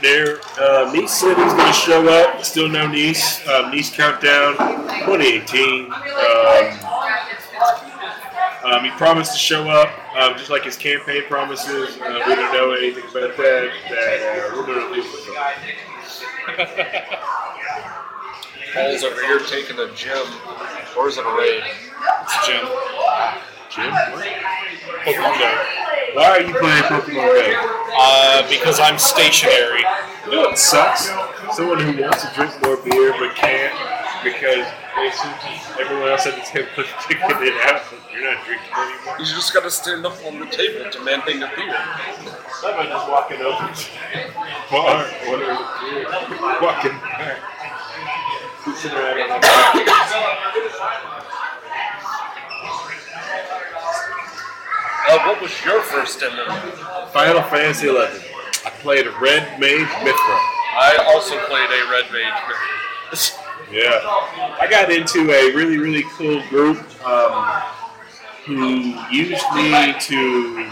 There, 0.02 0.40
uh, 0.60 0.92
Nice 0.94 1.20
said 1.20 1.38
he's 1.38 1.54
going 1.54 1.68
to 1.68 1.74
show 1.74 2.10
up. 2.10 2.44
Still 2.44 2.68
no 2.68 2.88
Nice. 2.88 3.48
Um, 3.48 3.72
nice 3.72 3.96
Countdown 3.96 4.58
2018. 5.06 5.92
Um, 5.94 6.92
um, 8.64 8.84
he 8.84 8.92
promised 8.92 9.34
to 9.34 9.40
show 9.40 9.70
up, 9.70 9.90
um, 10.16 10.38
just 10.38 10.50
like 10.50 10.64
his 10.64 10.78
campaign 10.78 11.24
promises. 11.28 11.98
Uh, 12.00 12.22
we 12.28 12.36
don't 12.36 12.54
know 12.54 12.72
anything 12.74 13.04
about 13.04 13.36
that. 13.38 13.72
that 13.90 14.52
uh, 14.52 14.56
we're 14.56 14.66
going 14.66 14.80
to 14.80 14.90
leave 14.94 15.06
with 15.46 16.70
him. 16.78 16.88
Paul's 18.74 19.04
over 19.04 19.22
here 19.22 19.40
taking 19.40 19.78
a 19.80 19.92
gym. 19.94 20.26
Or 20.98 21.08
is 21.10 21.18
it 21.18 21.26
a 21.26 21.38
raid? 21.38 21.64
It's 22.24 22.48
Jim. 22.48 22.66
Jim? 23.70 23.92
What? 23.92 24.26
Pokemon 25.04 25.40
Go. 25.40 25.52
Why 26.14 26.26
are 26.30 26.42
you 26.42 26.54
playing 26.54 26.84
Pokemon 26.84 27.28
Go? 27.36 27.94
Uh, 27.98 28.50
because 28.50 28.80
I'm 28.80 28.98
stationary. 28.98 29.84
You 30.26 30.32
know 30.32 30.42
what 30.42 30.58
sucks? 30.58 31.08
Someone 31.56 31.80
who 31.80 32.02
wants 32.02 32.24
to 32.26 32.34
drink 32.34 32.54
more 32.64 32.78
beer 32.78 33.14
but 33.20 33.36
can't 33.36 33.74
because 34.24 34.56
they 34.56 34.64
seem- 34.64 34.81
everyone 34.98 36.10
else 36.10 36.28
at 36.28 36.36
the 36.36 36.42
table 36.42 36.68
is 36.78 36.88
picking 37.08 37.24
it 37.24 37.56
out. 37.66 37.82
You're 38.12 38.24
not 38.24 38.46
drinking 38.46 38.68
anymore. 38.76 39.20
You 39.20 39.26
just 39.26 39.54
gotta 39.54 39.72
stand 39.72 40.06
up 40.06 40.18
on 40.26 40.40
the 40.40 40.46
table 40.48 40.90
demanding 40.92 41.44
a 41.44 41.48
beer. 41.56 41.70
About 41.70 42.88
just 42.88 43.10
walking 43.10 43.42
over 43.42 43.68
to 43.74 43.90
the 44.14 44.32
bar, 44.70 45.10
ordering 45.28 45.58
a 45.58 45.68
beer, 45.82 46.06
walking 46.62 46.92
back, 46.92 47.40
sitting 48.76 48.98
around 48.98 49.32
on 49.32 49.42
the 49.42 50.62
Uh, 55.04 55.18
what 55.28 55.42
was 55.42 55.52
your 55.66 55.82
first 55.82 56.20
MMO? 56.22 57.08
Final 57.10 57.42
Fantasy 57.44 57.88
XI. 57.88 57.98
I 58.66 58.70
played 58.80 59.08
a 59.08 59.12
Red 59.20 59.60
Mage 59.60 59.90
Mithra. 60.04 60.38
I 60.78 61.04
also 61.14 61.38
played 61.48 61.70
a 61.70 61.90
Red 61.92 62.12
Mage. 62.14 63.32
Yeah. 63.72 64.00
I 64.60 64.68
got 64.70 64.92
into 64.92 65.32
a 65.32 65.56
really, 65.56 65.78
really 65.78 66.04
cool 66.12 66.42
group 66.50 66.78
um, 67.06 67.62
who 68.46 68.96
used 69.10 69.46
me 69.56 69.94
to 70.00 70.72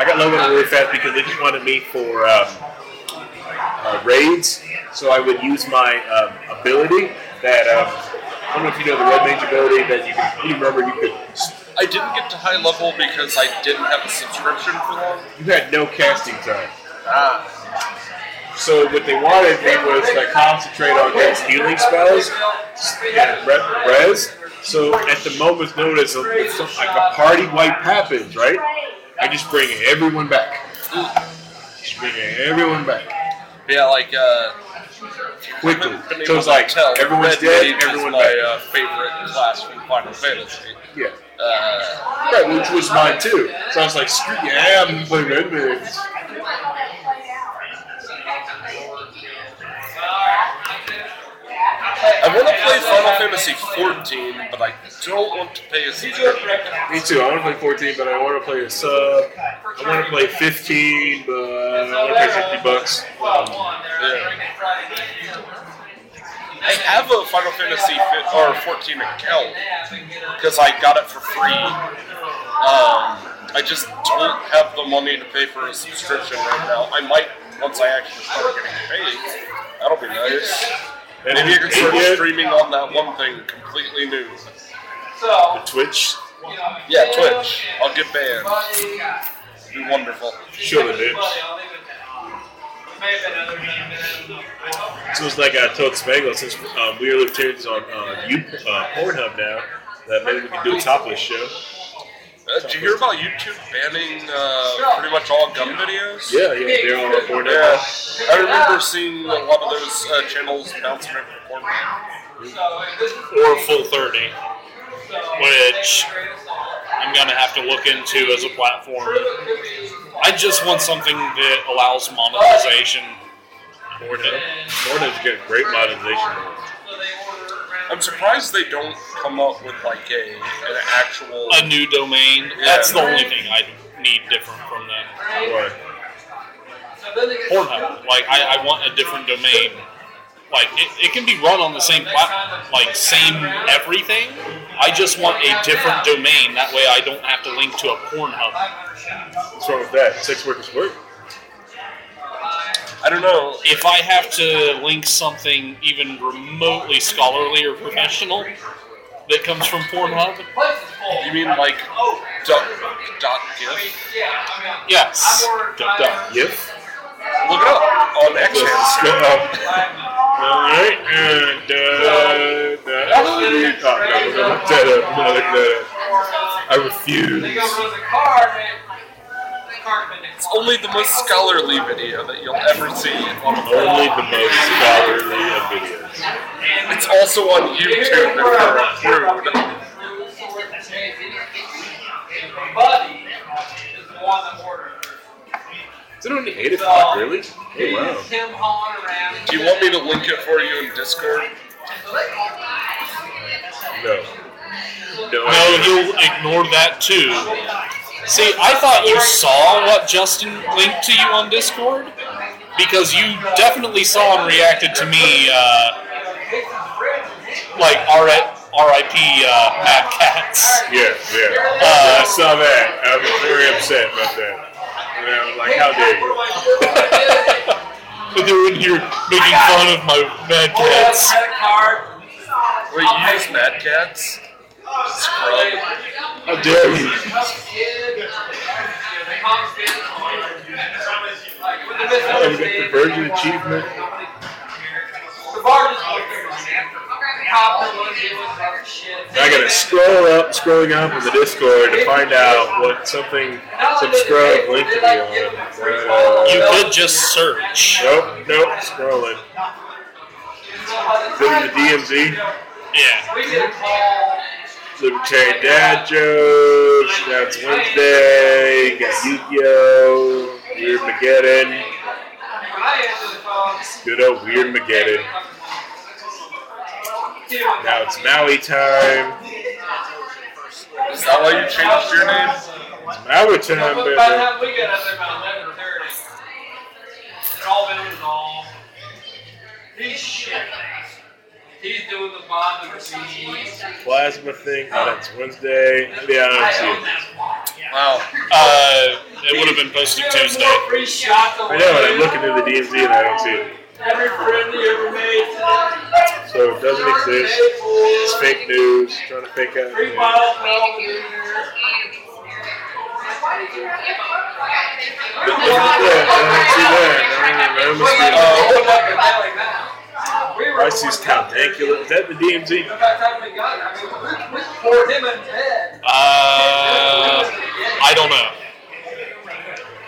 I 0.00 0.04
got 0.06 0.18
low 0.18 0.28
on 0.28 0.32
it 0.32 0.54
really 0.54 0.64
fast 0.64 0.92
because 0.92 1.12
they 1.12 1.20
just 1.20 1.40
wanted 1.42 1.62
me 1.62 1.80
for 1.80 2.26
um, 2.26 2.48
uh, 3.12 4.00
raids. 4.02 4.64
So 4.94 5.12
I 5.12 5.20
would 5.20 5.42
use 5.42 5.68
my 5.68 6.00
um, 6.08 6.58
ability 6.58 7.12
that 7.42 7.68
um, 7.68 7.92
I 8.48 8.52
don't 8.54 8.64
know 8.64 8.70
if 8.70 8.78
you 8.78 8.86
know 8.86 8.96
the 8.96 9.04
red 9.04 9.28
mage 9.28 9.42
ability 9.46 9.82
that 9.92 10.08
you 10.08 10.14
can. 10.14 10.48
You 10.48 10.54
remember 10.54 10.80
you 10.80 10.94
could. 11.00 11.12
I 11.76 11.84
didn't 11.84 12.14
get 12.14 12.30
to 12.30 12.36
high 12.38 12.56
level 12.56 12.94
because 12.96 13.36
I 13.36 13.60
didn't 13.62 13.84
have 13.84 14.00
a 14.04 14.08
subscription 14.08 14.72
for 14.88 14.94
long. 14.94 15.20
You 15.38 15.44
had 15.52 15.70
no 15.70 15.84
casting 15.84 16.34
time. 16.36 16.70
Ah. 17.06 17.59
So 18.60 18.84
what 18.92 19.06
they 19.06 19.14
wanted 19.14 19.58
me 19.64 19.74
was 19.90 20.06
to 20.10 20.30
concentrate 20.32 20.90
on 20.92 21.14
those 21.16 21.40
healing 21.42 21.78
spells 21.78 22.30
and 23.16 23.46
re- 23.46 23.86
res. 23.88 24.32
So 24.62 24.94
at 25.08 25.18
the 25.24 25.34
moment's 25.38 25.74
notice, 25.76 26.12
some- 26.12 26.24
like 26.76 26.90
a 26.90 27.14
party 27.14 27.46
wipe 27.46 27.78
happens, 27.80 28.36
right? 28.36 28.58
I 29.20 29.28
just 29.28 29.50
bring 29.50 29.70
everyone 29.86 30.28
back. 30.28 30.60
Just 31.78 31.98
bring 31.98 32.12
everyone 32.14 32.84
back 32.84 33.10
Yeah, 33.68 33.86
like 33.86 34.12
uh, 34.14 34.52
quickly. 35.60 35.96
So 36.26 36.36
it's 36.36 36.46
like 36.46 36.68
tell, 36.68 36.94
everyone's 37.00 37.36
Red 37.36 37.40
dead, 37.40 37.74
Mage 37.76 37.84
everyone 37.84 38.12
my 38.12 38.18
back. 38.22 38.36
uh, 38.44 38.58
favorite 38.58 39.28
class 39.32 39.62
from 39.62 39.80
Final 39.88 40.12
Fantasy. 40.12 40.74
Yeah. 40.96 41.06
Uh, 41.42 41.96
Right, 42.32 42.48
which 42.48 42.70
was 42.70 42.88
mine 42.90 43.18
too. 43.18 43.50
So 43.72 43.80
I 43.80 43.84
was 43.84 43.94
like, 43.96 44.08
screw 44.08 44.34
yeah, 44.44 44.84
I'm 44.86 44.94
gonna 44.94 45.06
play 45.06 45.22
Red 45.24 45.50
Mage. 45.52 45.88
I 52.02 52.28
want 52.34 52.48
to 52.48 52.54
play 52.64 52.78
Final 52.80 53.12
Fantasy 53.18 53.52
14, 53.52 54.48
but 54.50 54.60
I 54.62 54.72
don't 55.04 55.36
want 55.36 55.54
to 55.54 55.62
pay 55.70 55.84
a 55.88 55.92
subscription. 55.92 56.48
Me 56.90 57.00
too. 57.00 57.20
I 57.20 57.28
want 57.28 57.36
to 57.38 57.42
play 57.42 57.54
14, 57.60 57.94
but 57.98 58.08
I 58.08 58.22
want 58.22 58.40
to 58.40 58.44
play 58.50 58.64
a 58.64 58.70
sub. 58.70 58.90
I 59.36 59.58
want 59.86 60.04
to 60.06 60.10
play 60.10 60.26
15, 60.26 61.24
but 61.26 61.32
I 61.34 62.04
want 62.04 62.16
to 62.16 62.20
pay 62.20 62.30
50 62.56 62.64
bucks. 62.64 63.02
Um, 63.20 63.48
I 66.62 66.72
have 66.84 67.10
a 67.10 67.24
Final 67.26 67.52
Fantasy 67.52 67.94
fi- 67.96 68.28
or 68.36 68.54
14 68.54 69.00
account 69.00 69.54
because 70.36 70.58
I 70.58 70.78
got 70.80 70.96
it 70.96 71.04
for 71.06 71.20
free. 71.20 71.52
Um, 72.60 73.16
I 73.56 73.62
just 73.64 73.88
don't 74.04 74.40
have 74.52 74.76
the 74.76 74.84
money 74.84 75.16
to 75.18 75.24
pay 75.32 75.46
for 75.46 75.68
a 75.68 75.74
subscription 75.74 76.36
right 76.36 76.64
now. 76.68 76.88
I 76.92 77.00
might 77.08 77.28
once 77.60 77.80
I 77.80 77.88
actually 77.88 78.24
start 78.24 78.54
getting 78.56 78.72
paid. 78.88 79.48
That'll 79.80 79.96
be 79.96 80.08
nice. 80.08 80.89
Maybe 81.24 81.52
I 81.54 81.58
can 81.58 81.70
start 81.70 81.94
Yeah. 81.94 82.14
streaming 82.14 82.46
on 82.46 82.70
that 82.70 82.92
one 82.92 83.16
thing 83.16 83.40
completely 83.46 84.06
new. 84.06 84.26
the 85.20 85.62
Twitch. 85.66 86.14
Yeah, 86.88 87.04
Twitch. 87.14 87.66
I'll 87.82 87.94
get 87.94 88.06
banned. 88.12 88.46
Be 89.74 89.88
wonderful. 89.88 90.32
Show 90.52 90.86
the 90.86 90.94
bitch. 90.94 91.16
So 95.14 95.26
it's 95.26 95.38
like 95.38 95.54
I 95.56 95.68
told 95.74 95.96
Spangle, 95.96 96.34
since 96.34 96.54
um, 96.78 96.98
we 97.00 97.10
are 97.10 97.16
libertarians 97.18 97.66
on 97.66 97.82
uh, 97.84 98.24
you, 98.28 98.38
uh, 98.68 98.86
Pornhub 98.94 99.36
now, 99.36 99.60
that 100.08 100.24
maybe 100.24 100.40
we 100.42 100.48
can 100.48 100.64
do 100.64 100.76
a 100.76 100.80
topless 100.80 101.18
show. 101.18 101.46
Uh, 102.48 102.60
did 102.60 102.74
you 102.74 102.80
hear 102.80 102.96
about 102.96 103.14
YouTube 103.14 103.56
banning 103.72 104.28
uh, 104.32 104.96
pretty 104.98 105.12
much 105.12 105.30
all 105.30 105.52
gun 105.54 105.68
videos? 105.76 106.32
Yeah, 106.32 106.52
yeah, 106.52 106.76
they're 106.82 106.98
on 106.98 107.14
our 107.14 107.20
Pornhub. 107.22 107.52
Yeah, 107.52 107.76
I 108.28 108.36
remember 108.38 108.80
seeing 108.80 109.24
a 109.24 109.28
lot 109.28 109.62
of 109.62 109.70
those 109.70 110.06
uh, 110.12 110.22
channels 110.28 110.72
bouncing 110.82 111.12
over 111.16 111.24
Pornhub. 111.48 112.44
or 113.32 113.56
Full30, 113.64 114.32
which 115.40 116.04
I'm 116.98 117.14
gonna 117.14 117.34
have 117.34 117.54
to 117.54 117.62
look 117.62 117.86
into 117.86 118.32
as 118.32 118.44
a 118.44 118.50
platform. 118.50 119.16
I 120.22 120.32
just 120.36 120.66
want 120.66 120.80
something 120.80 121.16
that 121.16 121.64
allows 121.70 122.10
monetization. 122.12 123.04
Pornhub. 124.00 124.40
Pornhub's 124.68 125.24
got 125.24 125.46
great 125.48 125.66
monetization. 125.66 126.70
I'm 127.90 128.00
surprised 128.00 128.52
they 128.52 128.68
don't 128.70 128.96
come 129.22 129.40
up 129.40 129.64
with 129.64 129.74
like 129.84 130.10
a 130.10 130.34
an 130.34 130.76
actual 130.94 131.48
A 131.54 131.66
new 131.66 131.88
domain. 131.90 132.44
Yeah. 132.44 132.64
That's 132.64 132.92
the 132.92 133.00
only 133.00 133.24
thing 133.24 133.46
I 133.50 133.66
need 134.00 134.20
different 134.30 134.60
from 134.68 134.86
them. 134.86 135.06
What? 135.52 135.89
Pornhub. 137.50 138.06
Like 138.06 138.24
I, 138.28 138.58
I 138.58 138.64
want 138.64 138.90
a 138.90 138.94
different 138.94 139.26
domain. 139.26 139.72
Like 140.52 140.68
it, 140.74 140.90
it 141.06 141.12
can 141.12 141.24
be 141.24 141.36
run 141.38 141.60
on 141.60 141.72
the 141.74 141.80
same 141.80 142.02
platform, 142.04 142.60
like 142.72 142.96
same 142.96 143.34
everything. 143.68 144.30
I 144.80 144.90
just 144.92 145.20
want 145.20 145.36
a 145.44 145.54
different 145.64 146.02
domain. 146.04 146.54
That 146.54 146.72
way 146.74 146.86
I 146.88 147.00
don't 147.04 147.22
have 147.24 147.42
to 147.44 147.52
link 147.54 147.76
to 147.78 147.90
a 147.90 147.96
Pornhub. 148.10 148.52
What's 149.54 149.68
wrong 149.68 149.80
with 149.80 149.92
that? 149.92 150.16
Sex 150.24 150.44
workers 150.46 150.74
work. 150.74 150.92
I 153.02 153.08
don't 153.08 153.22
know. 153.22 153.56
If 153.64 153.86
I 153.86 153.98
have 153.98 154.30
to 154.32 154.80
link 154.84 155.06
something 155.06 155.76
even 155.82 156.20
remotely 156.20 157.00
scholarly 157.00 157.64
or 157.64 157.74
professional 157.74 158.44
that 159.28 159.44
comes 159.44 159.66
from 159.66 159.80
Pornhub, 159.82 160.36
You 161.26 161.32
mean 161.32 161.48
like 161.48 161.76
dot, 162.44 162.66
dot 163.20 163.40
gif? 163.58 164.06
yes. 164.88 165.46
Duck, 165.78 165.98
duck, 165.98 166.32
gif. 166.34 166.76
Look 167.50 167.62
it 167.62 167.68
up 167.68 167.82
on 168.16 168.34
Let's 168.34 168.54
go 168.54 168.66
Xhamster. 168.66 169.14
up. 169.26 169.42
Alright, 170.40 170.98
and 171.10 171.68
uh, 171.68 172.80
that, 172.86 173.12
oh, 173.14 173.24
no, 173.24 173.50
no, 173.50 173.50
no, 173.50 174.56
that 174.66 174.86
up. 174.88 175.04
No, 175.16 175.34
that 175.34 175.52
up. 175.52 175.90
I 176.70 176.76
refuse. 176.76 177.42
It's 180.36 180.48
only 180.54 180.76
the 180.78 180.88
most 180.88 181.10
scholarly 181.24 181.78
video 181.80 182.26
that 182.26 182.42
you'll 182.42 182.54
ever 182.54 182.94
see 182.94 183.10
on 183.44 183.58
Only 183.58 184.06
the 184.06 184.22
most 184.30 184.58
scholarly 184.70 185.44
of 185.52 185.62
videos. 185.68 186.14
It's 186.96 187.08
also 187.08 187.42
on 187.50 187.76
YouTube 187.76 188.00
if 188.00 189.04
you're 189.04 189.20
rude. 189.20 189.80
Is 196.20 196.26
it 196.26 196.32
only 196.32 196.52
8 196.52 196.74
o'clock, 196.74 197.16
really? 197.16 197.40
Oh, 197.40 197.92
wow. 197.96 198.22
Him 198.28 198.48
hauling 198.52 199.04
around. 199.08 199.48
Do 199.48 199.56
you 199.56 199.64
want 199.64 199.80
me 199.80 199.90
to 199.90 199.98
link 199.98 200.28
it 200.28 200.38
for 200.40 200.60
you 200.60 200.84
in 200.88 200.94
Discord? 200.94 201.48
No. 204.04 204.22
No. 205.32 205.44
No, 205.48 205.64
you'll 205.80 206.12
ignore 206.20 206.64
that 206.76 207.00
too. 207.00 207.32
See, 208.28 208.52
I 208.60 208.76
thought 208.80 209.04
you 209.08 209.18
saw 209.20 209.80
what 209.86 210.06
Justin 210.06 210.52
linked 210.76 211.02
to 211.04 211.12
you 211.12 211.24
on 211.32 211.48
Discord 211.48 212.12
because 212.76 213.14
you 213.14 213.24
definitely 213.56 214.04
saw 214.04 214.40
and 214.44 214.46
reacted 214.46 214.94
to 214.96 215.06
me, 215.06 215.48
uh, 215.48 216.04
like 217.80 217.96
R- 218.12 218.28
RIP 218.28 219.16
uh, 219.16 219.82
Mad 219.88 220.04
Catz. 220.12 220.68
Yeah, 220.92 221.16
yeah. 221.32 221.80
Uh, 221.80 222.20
I 222.20 222.24
saw 222.28 222.56
that. 222.60 223.00
I 223.08 223.16
was 223.16 223.30
very 223.40 223.72
upset 223.74 224.12
about 224.12 224.36
that. 224.36 224.69
And 225.20 225.28
I 225.28 225.44
was 225.44 225.56
like, 225.60 225.76
how 225.76 225.92
dare 225.92 226.16
you? 226.16 226.32
But 228.32 228.46
they 228.46 228.52
were 228.52 228.72
in 228.72 228.80
here 228.80 228.98
making 229.28 229.58
fun 229.68 229.88
of 229.92 230.00
my 230.06 230.22
Mad 230.48 230.70
oh, 230.72 230.80
Cats. 230.80 231.34
Wait, 232.94 233.04
you 233.04 233.16
use 233.34 233.46
Mad 233.52 233.80
Catz? 233.80 234.40
Scrub. 235.12 235.78
How 236.46 236.56
dare 236.62 236.94
you? 236.96 237.10
Oh, 242.32 242.48
we 242.48 242.56
got 242.56 242.72
the 242.78 242.88
Virgin 242.90 243.30
Achievement. 243.30 243.84
I 249.32 249.48
gotta 249.50 249.70
scroll 249.70 250.26
up, 250.26 250.52
scrolling 250.52 250.92
up 250.92 251.12
in 251.12 251.24
the 251.24 251.30
Discord 251.32 251.92
to 251.92 252.04
find 252.04 252.32
out 252.32 252.80
what 252.80 253.08
something, 253.08 253.60
some 254.00 254.10
link 254.72 254.88
to 254.88 255.00
me 255.00 255.08
on. 255.08 255.56
Uh, 256.10 256.44
You 256.48 256.60
could 256.70 256.92
just 256.92 257.16
search. 257.34 258.00
Nope, 258.02 258.46
nope, 258.48 258.68
scrolling. 258.80 259.38
Is 260.74 261.40
it 261.40 261.52
in 261.52 261.62
the 261.66 261.72
DMZ? 261.74 262.10
Yeah. 262.94 263.80
Libertarian 265.00 265.62
Dad 265.62 266.06
Jokes, 266.06 267.22
now 267.26 267.42
it's 267.44 267.56
Wednesday, 267.64 268.98
got 268.98 269.24
Yu-Gi-Oh! 269.24 270.60
Weird 270.76 271.00
Mageddon. 271.00 271.82
Good 274.04 274.20
old 274.22 274.42
Weird 274.44 274.74
Mageddon. 274.74 275.22
Now 277.84 278.02
it's 278.02 278.18
Maui 278.22 278.58
time. 278.58 279.42
Is 281.12 281.24
that 281.24 281.40
why 281.40 281.50
you 281.60 281.68
changed 281.68 282.12
your 282.14 282.26
name? 282.26 282.89
It's 283.10 283.18
Maui 283.26 283.58
time, 283.58 283.96
By 283.96 284.02
the 284.02 284.04
baby. 284.04 284.16
time 284.16 284.60
we 284.60 284.76
got 284.76 284.90
up 284.90 285.04
there 285.04 285.14
about 285.16 285.42
eleven 285.42 285.74
thirty, 285.74 286.10
it 287.58 287.66
all 287.66 287.88
been 287.88 288.10
resolved. 288.10 288.68
He's 289.98 290.16
shit. 290.18 290.62
He's 291.82 292.02
doing 292.10 292.30
the 292.32 292.46
bond 292.48 292.84
and 292.84 292.94
receipts. 292.94 293.82
Plasma 294.04 294.52
thing, 294.52 294.88
oh, 294.92 295.06
that's 295.06 295.30
Wednesday. 295.36 296.12
Yeah, 296.28 296.48
I 296.52 296.70
don't 296.70 296.72
see 296.76 297.10
it. 297.10 297.92
Wow. 297.92 298.22
Uh, 298.52 299.18
It 299.44 299.58
would 299.58 299.66
have 299.66 299.76
been 299.76 299.90
posted 299.90 300.26
Tuesday. 300.30 300.62
I 300.62 301.76
know, 301.78 301.88
and 301.90 302.06
I'm 302.06 302.18
looking 302.20 302.40
through 302.40 302.54
the 302.62 302.70
DMZ 302.70 303.04
and 303.04 303.12
I 303.12 303.22
don't 303.22 303.40
see 303.40 303.50
it. 303.50 303.72
Every 304.00 304.28
friend 304.28 304.72
you 304.72 304.80
ever 304.92 305.10
made. 305.10 305.56
So 306.52 306.76
it 306.76 306.82
doesn't 306.82 307.08
exist. 307.08 307.54
It's 307.58 308.34
fake 308.40 308.68
news. 308.68 309.16
Trying 309.28 309.42
to 309.44 309.48
fake 309.50 309.76
out. 309.76 309.90
Hour. 313.50 313.66
Look 315.42 315.58
at 315.58 315.66
that. 316.06 316.28
I 317.70 317.82
don't 317.82 317.98
see 317.98 318.22
that. 318.22 319.00
I 320.80 320.88
see 320.90 321.08
Caltancula. 321.08 322.02
Is 322.02 322.08
that 322.10 322.28
the 322.28 322.34
DMZ? 322.34 322.86
Uh, 326.06 327.42
I 328.02 328.14
don't 328.14 328.30
know. 328.30 328.46